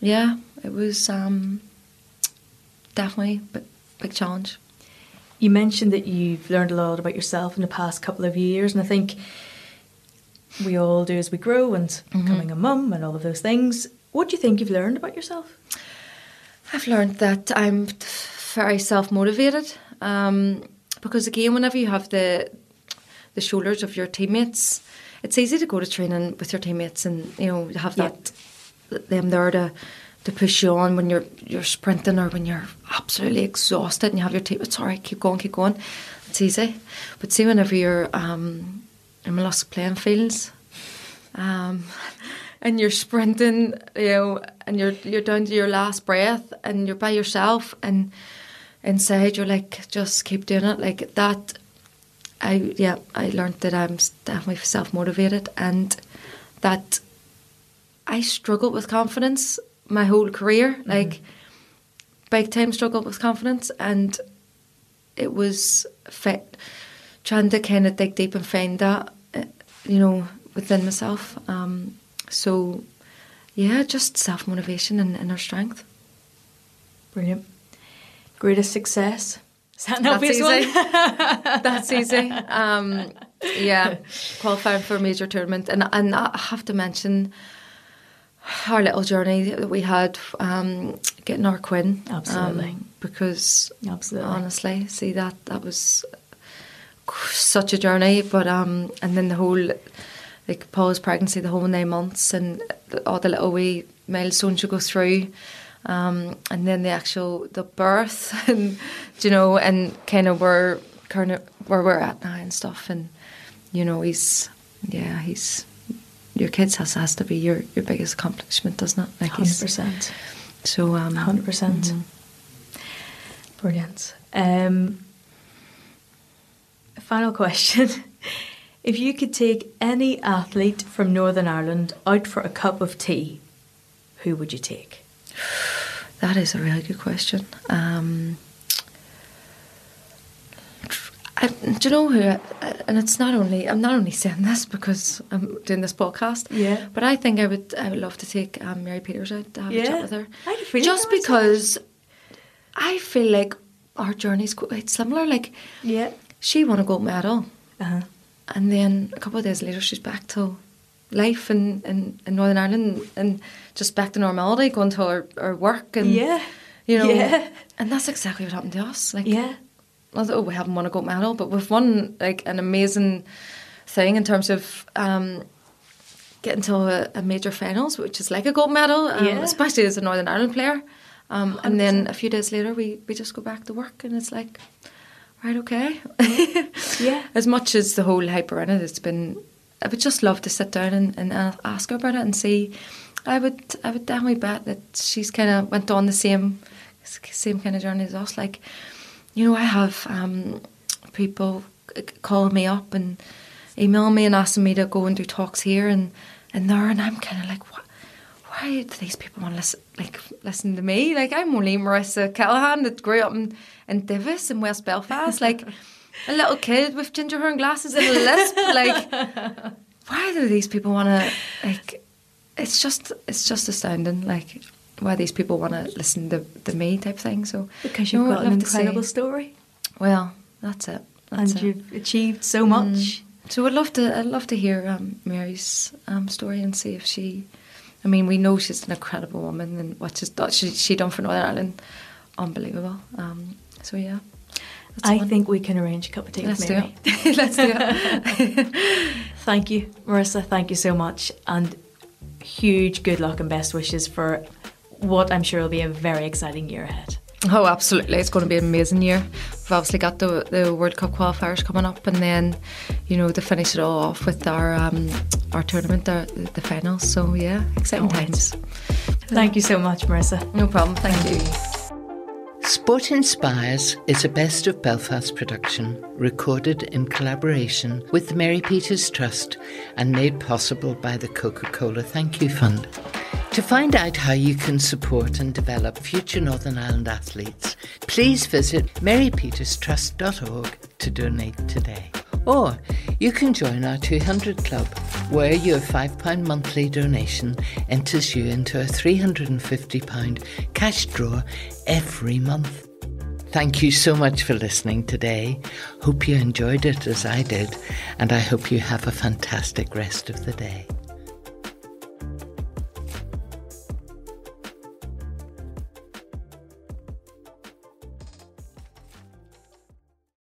yeah, 0.00 0.36
it 0.64 0.72
was 0.72 1.08
um, 1.08 1.60
definitely 2.94 3.40
a 3.54 3.62
big 4.00 4.14
challenge. 4.14 4.58
You 5.38 5.50
mentioned 5.50 5.92
that 5.92 6.06
you've 6.06 6.50
learned 6.50 6.70
a 6.70 6.74
lot 6.74 6.98
about 6.98 7.14
yourself 7.14 7.56
in 7.56 7.62
the 7.62 7.68
past 7.68 8.02
couple 8.02 8.24
of 8.24 8.36
years, 8.36 8.74
and 8.74 8.82
I 8.82 8.86
think 8.86 9.16
we 10.64 10.76
all 10.76 11.04
do 11.04 11.16
as 11.16 11.30
we 11.30 11.38
grow 11.38 11.74
and 11.74 12.02
becoming 12.10 12.50
a 12.50 12.56
mum 12.56 12.92
and 12.92 13.04
all 13.04 13.16
of 13.16 13.22
those 13.22 13.40
things. 13.40 13.86
What 14.12 14.28
do 14.28 14.36
you 14.36 14.42
think 14.42 14.60
you've 14.60 14.70
learned 14.70 14.96
about 14.96 15.16
yourself? 15.16 15.56
I've 16.72 16.86
learned 16.86 17.16
that 17.16 17.50
I'm 17.56 17.88
very 18.54 18.78
self 18.78 19.10
motivated 19.10 19.72
um, 20.00 20.62
because 21.00 21.26
again, 21.26 21.54
whenever 21.54 21.78
you 21.78 21.86
have 21.86 22.08
the 22.08 22.50
the 23.34 23.40
shoulders 23.40 23.82
of 23.82 23.96
your 23.96 24.06
teammates, 24.06 24.82
it's 25.22 25.38
easy 25.38 25.58
to 25.58 25.66
go 25.66 25.80
to 25.80 25.86
training 25.86 26.36
with 26.38 26.52
your 26.52 26.60
teammates 26.60 27.06
and 27.06 27.32
you 27.38 27.46
know 27.46 27.68
have 27.76 27.96
that 27.96 28.32
them 28.88 29.30
there 29.30 29.50
to 29.50 29.72
to 30.24 30.32
push 30.32 30.62
you 30.62 30.76
on 30.76 30.96
when 30.96 31.08
you're 31.08 31.24
you're 31.46 31.62
sprinting 31.62 32.18
or 32.18 32.28
when 32.28 32.46
you're 32.46 32.68
absolutely 32.90 33.42
exhausted 33.42 34.08
and 34.10 34.18
you 34.18 34.22
have 34.22 34.32
your 34.32 34.60
all 34.78 34.86
right, 34.86 35.02
keep 35.02 35.20
going, 35.20 35.38
keep 35.38 35.52
going. 35.52 35.76
It's 36.28 36.40
easy, 36.40 36.76
but 37.18 37.32
see 37.32 37.46
whenever 37.46 37.74
you're 37.74 38.08
um, 38.12 38.84
in 39.24 39.34
Mallusk 39.34 39.70
playing 39.70 39.96
fields. 39.96 40.52
Um, 41.34 41.84
and 42.62 42.78
you're 42.78 42.90
sprinting, 42.90 43.74
you 43.96 44.08
know, 44.08 44.42
and 44.66 44.78
you're 44.78 44.92
you're 44.92 45.22
down 45.22 45.46
to 45.46 45.54
your 45.54 45.68
last 45.68 46.06
breath, 46.06 46.52
and 46.62 46.86
you're 46.86 46.96
by 46.96 47.10
yourself, 47.10 47.74
and 47.82 48.12
inside 48.82 49.36
you're 49.36 49.46
like, 49.46 49.88
just 49.88 50.24
keep 50.24 50.46
doing 50.46 50.64
it, 50.64 50.78
like 50.78 51.14
that. 51.14 51.58
I 52.40 52.74
yeah, 52.76 52.96
I 53.14 53.30
learned 53.30 53.60
that 53.60 53.74
I'm 53.74 53.98
definitely 54.24 54.56
self 54.56 54.92
motivated, 54.92 55.48
and 55.56 55.96
that 56.60 57.00
I 58.06 58.20
struggled 58.20 58.74
with 58.74 58.88
confidence 58.88 59.58
my 59.90 60.04
whole 60.04 60.30
career, 60.30 60.76
like 60.86 61.20
big 62.30 62.50
time 62.50 62.72
struggled 62.72 63.04
with 63.04 63.18
confidence, 63.18 63.70
and 63.78 64.18
it 65.16 65.34
was 65.34 65.86
fit 66.08 66.56
trying 67.24 67.50
to 67.50 67.60
kind 67.60 67.86
of 67.86 67.96
dig 67.96 68.14
deep 68.14 68.34
and 68.34 68.46
find 68.46 68.78
that, 68.78 69.12
uh, 69.34 69.44
you 69.84 69.98
know, 69.98 70.26
within 70.54 70.84
myself. 70.84 71.38
Um, 71.48 71.98
so, 72.28 72.82
yeah, 73.54 73.82
just 73.82 74.16
self 74.16 74.46
motivation 74.48 75.00
and 75.00 75.16
inner 75.16 75.36
strength. 75.38 75.84
Brilliant. 77.12 77.44
Greatest 78.38 78.72
success? 78.72 79.38
Is 79.76 79.86
that 79.86 79.98
an 79.98 80.04
That's 80.04 80.14
obvious 80.14 80.36
easy. 80.36 80.42
one? 80.42 80.72
That's 81.62 81.92
easy. 81.92 82.30
Um, 82.30 83.12
yeah, 83.56 83.96
qualifying 84.40 84.82
for 84.82 84.96
a 84.96 85.00
major 85.00 85.26
tournament, 85.26 85.68
and 85.68 85.88
and 85.92 86.14
I 86.14 86.36
have 86.36 86.64
to 86.66 86.74
mention 86.74 87.32
our 88.68 88.82
little 88.82 89.02
journey 89.02 89.50
that 89.50 89.68
we 89.68 89.82
had 89.82 90.18
um, 90.38 90.98
getting 91.24 91.46
our 91.46 91.58
Quinn. 91.58 92.02
Absolutely. 92.10 92.70
Um, 92.70 92.88
because 93.00 93.72
Absolutely. 93.88 94.30
honestly, 94.30 94.86
see 94.88 95.12
that 95.12 95.34
that 95.46 95.62
was 95.62 96.04
such 97.30 97.72
a 97.72 97.78
journey. 97.78 98.22
But 98.22 98.46
um, 98.46 98.92
and 99.02 99.16
then 99.16 99.28
the 99.28 99.34
whole 99.34 99.70
like 100.48 100.70
Paul's 100.72 100.98
pregnancy, 100.98 101.40
the 101.40 101.48
whole 101.48 101.66
nine 101.66 101.88
months, 101.88 102.34
and 102.34 102.62
all 103.06 103.20
the 103.20 103.28
little 103.28 103.52
wee 103.52 103.84
milestones 104.08 104.62
you 104.62 104.68
go 104.68 104.78
through. 104.78 105.28
Um, 105.86 106.36
and 106.50 106.66
then 106.66 106.82
the 106.82 106.90
actual 106.90 107.46
the 107.52 107.62
birth, 107.62 108.34
and 108.48 108.78
you 109.20 109.30
know, 109.30 109.58
and 109.58 109.94
kind 110.06 110.28
of 110.28 110.40
where 110.40 110.78
kind 111.08 111.32
of 111.32 111.42
where 111.66 111.82
we're 111.82 111.98
at 111.98 112.22
now 112.22 112.34
and 112.34 112.52
stuff, 112.52 112.90
and 112.90 113.08
you 113.72 113.84
know, 113.84 114.00
he's 114.02 114.48
yeah, 114.88 115.20
he's 115.20 115.64
your 116.40 116.48
kids 116.50 116.76
has 116.76 116.94
has 116.94 117.14
to 117.16 117.24
be 117.24 117.36
your 117.36 117.62
your 117.74 117.84
biggest 117.84 118.14
accomplishment, 118.14 118.76
doesn't 118.78 119.02
it? 119.04 119.10
Like 119.20 119.30
hundred 119.30 119.60
percent. 119.60 120.12
so 120.64 120.96
um, 120.96 121.14
Hundred 121.14 121.44
percent. 121.44 121.92
mhm. 121.92 122.02
Brilliant. 123.60 124.14
Um, 124.32 125.04
final 126.98 127.32
question. 127.32 127.88
If 128.82 128.98
you 128.98 129.12
could 129.12 129.34
take 129.34 129.74
any 129.78 130.22
athlete 130.22 130.80
from 130.80 131.12
Northern 131.12 131.46
Ireland 131.46 131.92
out 132.06 132.26
for 132.26 132.40
a 132.40 132.48
cup 132.48 132.80
of 132.80 132.96
tea, 132.96 133.38
who 134.22 134.34
would 134.36 134.52
you 134.54 134.58
take? 134.58 135.04
That 136.20 136.36
is 136.36 136.54
a 136.54 136.58
really 136.58 136.82
good 136.82 136.98
question. 136.98 137.46
Um, 137.68 138.36
I, 141.42 141.46
do 141.48 141.88
you 141.88 141.90
know 141.90 142.08
who? 142.10 142.20
And 142.86 142.98
it's 142.98 143.18
not 143.18 143.34
only 143.34 143.66
I'm 143.68 143.80
not 143.80 143.94
only 143.94 144.10
saying 144.10 144.42
this 144.42 144.66
because 144.66 145.22
I'm 145.30 145.58
doing 145.64 145.80
this 145.80 145.92
podcast. 145.94 146.46
Yeah. 146.50 146.86
But 146.92 147.02
I 147.02 147.16
think 147.16 147.40
I 147.40 147.46
would 147.46 147.74
I 147.74 147.88
would 147.90 147.98
love 148.00 148.16
to 148.18 148.26
take 148.26 148.62
um, 148.64 148.84
Mary 148.84 149.00
Peters 149.00 149.32
out 149.32 149.52
to 149.54 149.62
have 149.62 149.72
a 149.72 149.86
chat 149.86 150.02
with 150.02 150.10
her. 150.12 150.26
I 150.46 150.56
feeling 150.70 150.84
Just 150.84 151.10
was 151.10 151.20
because 151.20 151.78
I 152.76 152.98
feel 152.98 153.30
like 153.30 153.54
our 153.96 154.12
journey's 154.14 154.54
quite 154.54 154.90
similar. 154.90 155.26
Like 155.26 155.52
Yeah. 155.82 156.10
she 156.40 156.64
won 156.64 156.78
a 156.80 156.84
gold 156.84 157.02
medal, 157.02 157.44
Uh-huh. 157.80 158.00
and 158.54 158.70
then 158.70 159.12
a 159.16 159.20
couple 159.20 159.38
of 159.38 159.44
days 159.44 159.62
later 159.62 159.80
she's 159.80 159.98
back 160.02 160.26
to 160.28 160.56
life 161.10 161.50
in, 161.50 161.82
in, 161.84 162.20
in 162.26 162.36
Northern 162.36 162.58
Ireland 162.58 163.00
and 163.16 163.40
just 163.74 163.96
back 163.96 164.12
to 164.12 164.20
normality, 164.20 164.68
going 164.68 164.90
to 164.90 165.02
her, 165.04 165.26
her 165.36 165.56
work 165.56 165.96
and 165.96 166.06
Yeah. 166.14 166.40
you 166.86 166.98
know, 166.98 167.08
Yeah. 167.10 167.48
and 167.78 167.90
that's 167.90 168.08
exactly 168.08 168.44
what 168.46 168.52
happened 168.52 168.72
to 168.74 168.80
us. 168.90 169.14
Like, 169.14 169.26
Yeah. 169.26 169.54
Although 170.14 170.40
we 170.40 170.54
haven't 170.54 170.74
won 170.74 170.86
a 170.86 170.90
gold 170.90 171.06
medal, 171.06 171.34
but 171.34 171.50
we've 171.50 171.70
won 171.70 172.16
like 172.20 172.42
an 172.46 172.58
amazing 172.58 173.24
thing 173.86 174.16
in 174.16 174.24
terms 174.24 174.50
of 174.50 174.86
um, 174.96 175.42
getting 176.42 176.62
to 176.62 176.74
a, 176.76 177.10
a 177.14 177.22
major 177.22 177.50
finals, 177.50 177.98
which 177.98 178.20
is 178.20 178.30
like 178.30 178.46
a 178.46 178.52
gold 178.52 178.72
medal, 178.72 179.08
um, 179.08 179.24
Yeah. 179.24 179.42
especially 179.42 179.84
as 179.86 179.96
a 179.96 180.00
Northern 180.00 180.28
Ireland 180.28 180.52
player. 180.54 180.82
Um, 181.30 181.60
and 181.62 181.78
then 181.78 182.08
a 182.08 182.12
few 182.14 182.28
days 182.28 182.50
later, 182.50 182.74
we, 182.74 182.98
we 183.06 183.14
just 183.14 183.34
go 183.34 183.42
back 183.42 183.64
to 183.66 183.72
work, 183.74 184.02
and 184.02 184.14
it's 184.16 184.32
like, 184.32 184.58
right, 185.44 185.56
okay. 185.56 186.00
Yeah. 186.98 187.22
as 187.36 187.46
much 187.46 187.74
as 187.76 187.94
the 187.94 188.02
whole 188.02 188.26
hyper 188.26 188.60
in 188.60 188.70
it, 188.70 188.82
it's 188.82 188.98
been. 188.98 189.36
I 189.82 189.88
would 189.88 190.00
just 190.00 190.22
love 190.22 190.40
to 190.42 190.50
sit 190.50 190.72
down 190.72 190.92
and, 190.92 191.16
and 191.18 191.32
ask 191.64 191.88
her 191.90 191.96
about 191.96 192.14
it 192.16 192.20
and 192.20 192.34
see. 192.34 192.72
I 193.26 193.38
would 193.38 193.76
I 193.84 193.92
would 193.92 194.06
definitely 194.06 194.34
bet 194.40 194.64
that 194.64 194.80
she's 194.94 195.30
kind 195.30 195.48
of 195.50 195.70
went 195.70 195.90
on 195.90 196.06
the 196.06 196.12
same 196.12 196.58
same 197.04 197.60
kind 197.60 197.76
of 197.76 197.82
journey 197.82 198.04
as 198.04 198.14
us. 198.14 198.36
Like, 198.36 198.60
you 199.34 199.48
know, 199.48 199.56
I 199.56 199.62
have 199.62 200.06
um, 200.08 200.60
people 201.12 201.64
calling 202.22 202.54
me 202.54 202.66
up 202.66 202.94
and 202.94 203.20
emailing 203.78 204.14
me 204.14 204.24
and 204.24 204.34
asking 204.34 204.64
me 204.64 204.74
to 204.74 204.86
go 204.86 205.06
and 205.06 205.16
do 205.16 205.24
talks 205.24 205.60
here 205.60 205.88
and 205.88 206.12
and 206.52 206.68
there, 206.68 206.88
and 206.88 207.00
I'm 207.00 207.16
kind 207.16 207.42
of 207.42 207.48
like, 207.48 207.70
what? 207.72 207.84
Why 208.48 208.82
do 208.82 208.96
these 208.98 209.14
people 209.14 209.42
want 209.42 209.54
to 209.54 209.58
listen, 209.58 209.80
like 209.96 210.20
listen 210.42 210.74
to 210.76 210.82
me? 210.82 211.14
Like 211.14 211.32
I'm 211.32 211.54
only 211.54 211.76
Marissa 211.76 212.34
Callaghan 212.34 212.82
that 212.82 213.02
grew 213.02 213.20
up 213.20 213.32
in, 213.32 213.56
in 213.86 214.02
Divis 214.02 214.50
in 214.50 214.60
West 214.60 214.84
Belfast, 214.84 215.40
like 215.40 215.62
a 216.26 216.32
little 216.32 216.56
kid 216.56 216.96
with 216.96 217.12
ginger 217.12 217.38
hair 217.38 217.48
and 217.48 217.58
glasses 217.58 217.94
and 217.94 218.04
a 218.04 218.12
lisp. 218.12 218.56
Like, 218.56 219.12
why 220.08 220.32
do 220.32 220.48
these 220.48 220.66
people 220.66 220.92
want 220.92 221.08
to 221.08 221.32
like? 221.64 222.04
It's 222.58 222.82
just 222.82 223.12
it's 223.28 223.48
just 223.48 223.68
astounding. 223.68 224.26
Like 224.26 224.60
why 225.00 225.16
these 225.16 225.32
people 225.32 225.58
want 225.58 225.72
to 225.72 225.82
listen 225.96 226.30
to, 226.30 226.44
to 226.64 226.76
me 226.76 226.98
type 226.98 227.18
thing. 227.18 227.44
So 227.44 227.68
Because 227.82 228.12
you 228.12 228.20
you've 228.20 228.28
know, 228.28 228.34
got 228.36 228.46
an 228.46 228.52
incredible 228.52 229.02
story 229.02 229.54
Well, 229.98 230.32
that's 230.62 230.88
it. 230.88 231.02
That's 231.30 231.52
and 231.52 231.62
it. 231.62 231.66
you've 231.66 231.92
achieved 231.92 232.44
so 232.44 232.66
much. 232.66 233.22
So 233.48 233.66
I'd 233.66 233.72
love 233.72 233.92
to 233.94 234.16
I'd 234.18 234.26
love 234.26 234.46
to 234.48 234.56
hear 234.56 234.86
um, 234.88 235.20
Mary's 235.24 235.92
um, 236.06 236.28
story 236.28 236.62
and 236.62 236.74
see 236.76 236.94
if 236.94 237.04
she. 237.06 237.44
I 238.04 238.08
mean, 238.08 238.26
we 238.26 238.38
know 238.38 238.58
she's 238.58 238.84
an 238.86 238.92
incredible 238.92 239.40
woman, 239.42 239.78
and 239.78 239.98
what 240.00 240.16
she's 240.18 240.28
done, 240.30 240.50
she 240.50 240.70
she 240.70 240.94
done 240.96 241.10
for 241.10 241.22
Northern 241.22 241.42
Ireland, 241.44 241.82
unbelievable. 242.38 242.96
Um, 243.18 243.56
so 243.82 243.96
yeah, 243.96 244.18
I 245.04 245.16
one. 245.16 245.28
think 245.28 245.48
we 245.48 245.60
can 245.60 245.78
arrange 245.78 246.08
a 246.08 246.12
cup 246.12 246.26
of 246.26 246.32
tea 246.32 246.46
let's 246.46 246.60
with 246.60 246.68
do 246.68 246.74
it. 247.04 247.36
let's 247.36 247.56
do 247.56 247.72
it. 247.74 249.16
Thank 249.44 249.70
you, 249.70 249.90
Marissa. 250.06 250.44
Thank 250.44 250.70
you 250.70 250.76
so 250.76 250.94
much. 250.94 251.32
And 251.46 251.74
huge 252.42 253.02
good 253.02 253.20
luck 253.20 253.40
and 253.40 253.48
best 253.48 253.74
wishes 253.74 254.06
for 254.06 254.44
what 255.00 255.32
I'm 255.32 255.42
sure 255.42 255.62
will 255.62 255.68
be 255.68 255.82
a 255.82 255.88
very 255.88 256.24
exciting 256.24 256.68
year 256.68 256.84
ahead. 256.84 257.16
Oh, 257.50 257.66
absolutely! 257.66 258.18
It's 258.18 258.28
going 258.28 258.44
to 258.44 258.48
be 258.48 258.58
an 258.58 258.64
amazing 258.64 259.00
year. 259.00 259.18
We've 259.18 259.72
obviously 259.72 259.98
got 259.98 260.18
the 260.18 260.44
the 260.50 260.74
World 260.74 260.96
Cup 260.96 261.12
qualifiers 261.12 261.64
coming 261.64 261.86
up, 261.86 262.06
and 262.06 262.16
then, 262.16 262.54
you 263.06 263.16
know, 263.16 263.30
to 263.30 263.40
finish 263.40 263.74
it 263.74 263.80
all 263.80 263.98
off 263.98 264.26
with 264.26 264.46
our 264.46 264.74
um, 264.74 265.08
our 265.52 265.62
tournament, 265.62 266.04
the, 266.04 266.50
the 266.52 266.60
finals. 266.60 267.10
So 267.10 267.34
yeah, 267.34 267.64
exciting 267.78 268.08
All 268.08 268.12
right. 268.12 268.26
times. 268.26 268.54
Thank 269.28 269.56
you 269.56 269.62
so 269.62 269.78
much, 269.78 270.02
Marissa. 270.02 270.52
No 270.54 270.66
problem. 270.66 270.96
Thank 270.96 271.16
you. 271.30 271.80
Sport 272.62 273.10
Inspires 273.10 273.96
is 274.06 274.24
a 274.24 274.28
Best 274.28 274.66
of 274.66 274.82
Belfast 274.82 275.34
production 275.34 276.00
recorded 276.16 276.82
in 276.84 277.08
collaboration 277.08 278.04
with 278.12 278.28
the 278.28 278.34
Mary 278.34 278.60
Peters 278.60 279.10
Trust 279.10 279.56
and 279.96 280.12
made 280.12 280.38
possible 280.38 280.94
by 280.94 281.16
the 281.16 281.28
Coca 281.28 281.66
Cola 281.72 282.02
Thank 282.02 282.42
You 282.42 282.50
Fund. 282.50 282.86
To 283.52 283.62
find 283.62 283.96
out 283.96 284.16
how 284.16 284.32
you 284.32 284.54
can 284.54 284.78
support 284.78 285.40
and 285.40 285.52
develop 285.52 285.98
future 285.98 286.40
Northern 286.40 286.78
Ireland 286.78 287.08
athletes, 287.08 287.76
please 288.02 288.46
visit 288.46 288.94
marypeterstrust.org 288.94 290.78
to 290.98 291.10
donate 291.10 291.68
today. 291.68 292.12
Or 292.46 292.78
you 293.18 293.32
can 293.32 293.52
join 293.52 293.84
our 293.84 293.98
200 293.98 294.64
Club, 294.64 294.86
where 295.30 295.52
your 295.52 295.80
£5 295.80 296.46
monthly 296.46 296.88
donation 296.88 297.56
enters 297.88 298.36
you 298.36 298.44
into 298.44 298.80
a 298.80 298.84
£350 298.84 300.44
cash 300.74 301.06
draw 301.06 301.42
every 301.88 302.38
month. 302.38 302.86
Thank 303.50 303.82
you 303.82 303.90
so 303.90 304.14
much 304.14 304.44
for 304.44 304.54
listening 304.54 305.04
today. 305.06 305.60
Hope 306.02 306.28
you 306.28 306.36
enjoyed 306.36 306.86
it 306.86 307.08
as 307.08 307.26
I 307.26 307.42
did, 307.42 307.76
and 308.20 308.32
I 308.32 308.38
hope 308.38 308.70
you 308.70 308.78
have 308.78 309.08
a 309.08 309.12
fantastic 309.12 309.96
rest 309.96 310.30
of 310.30 310.44
the 310.46 310.52
day. 310.52 310.86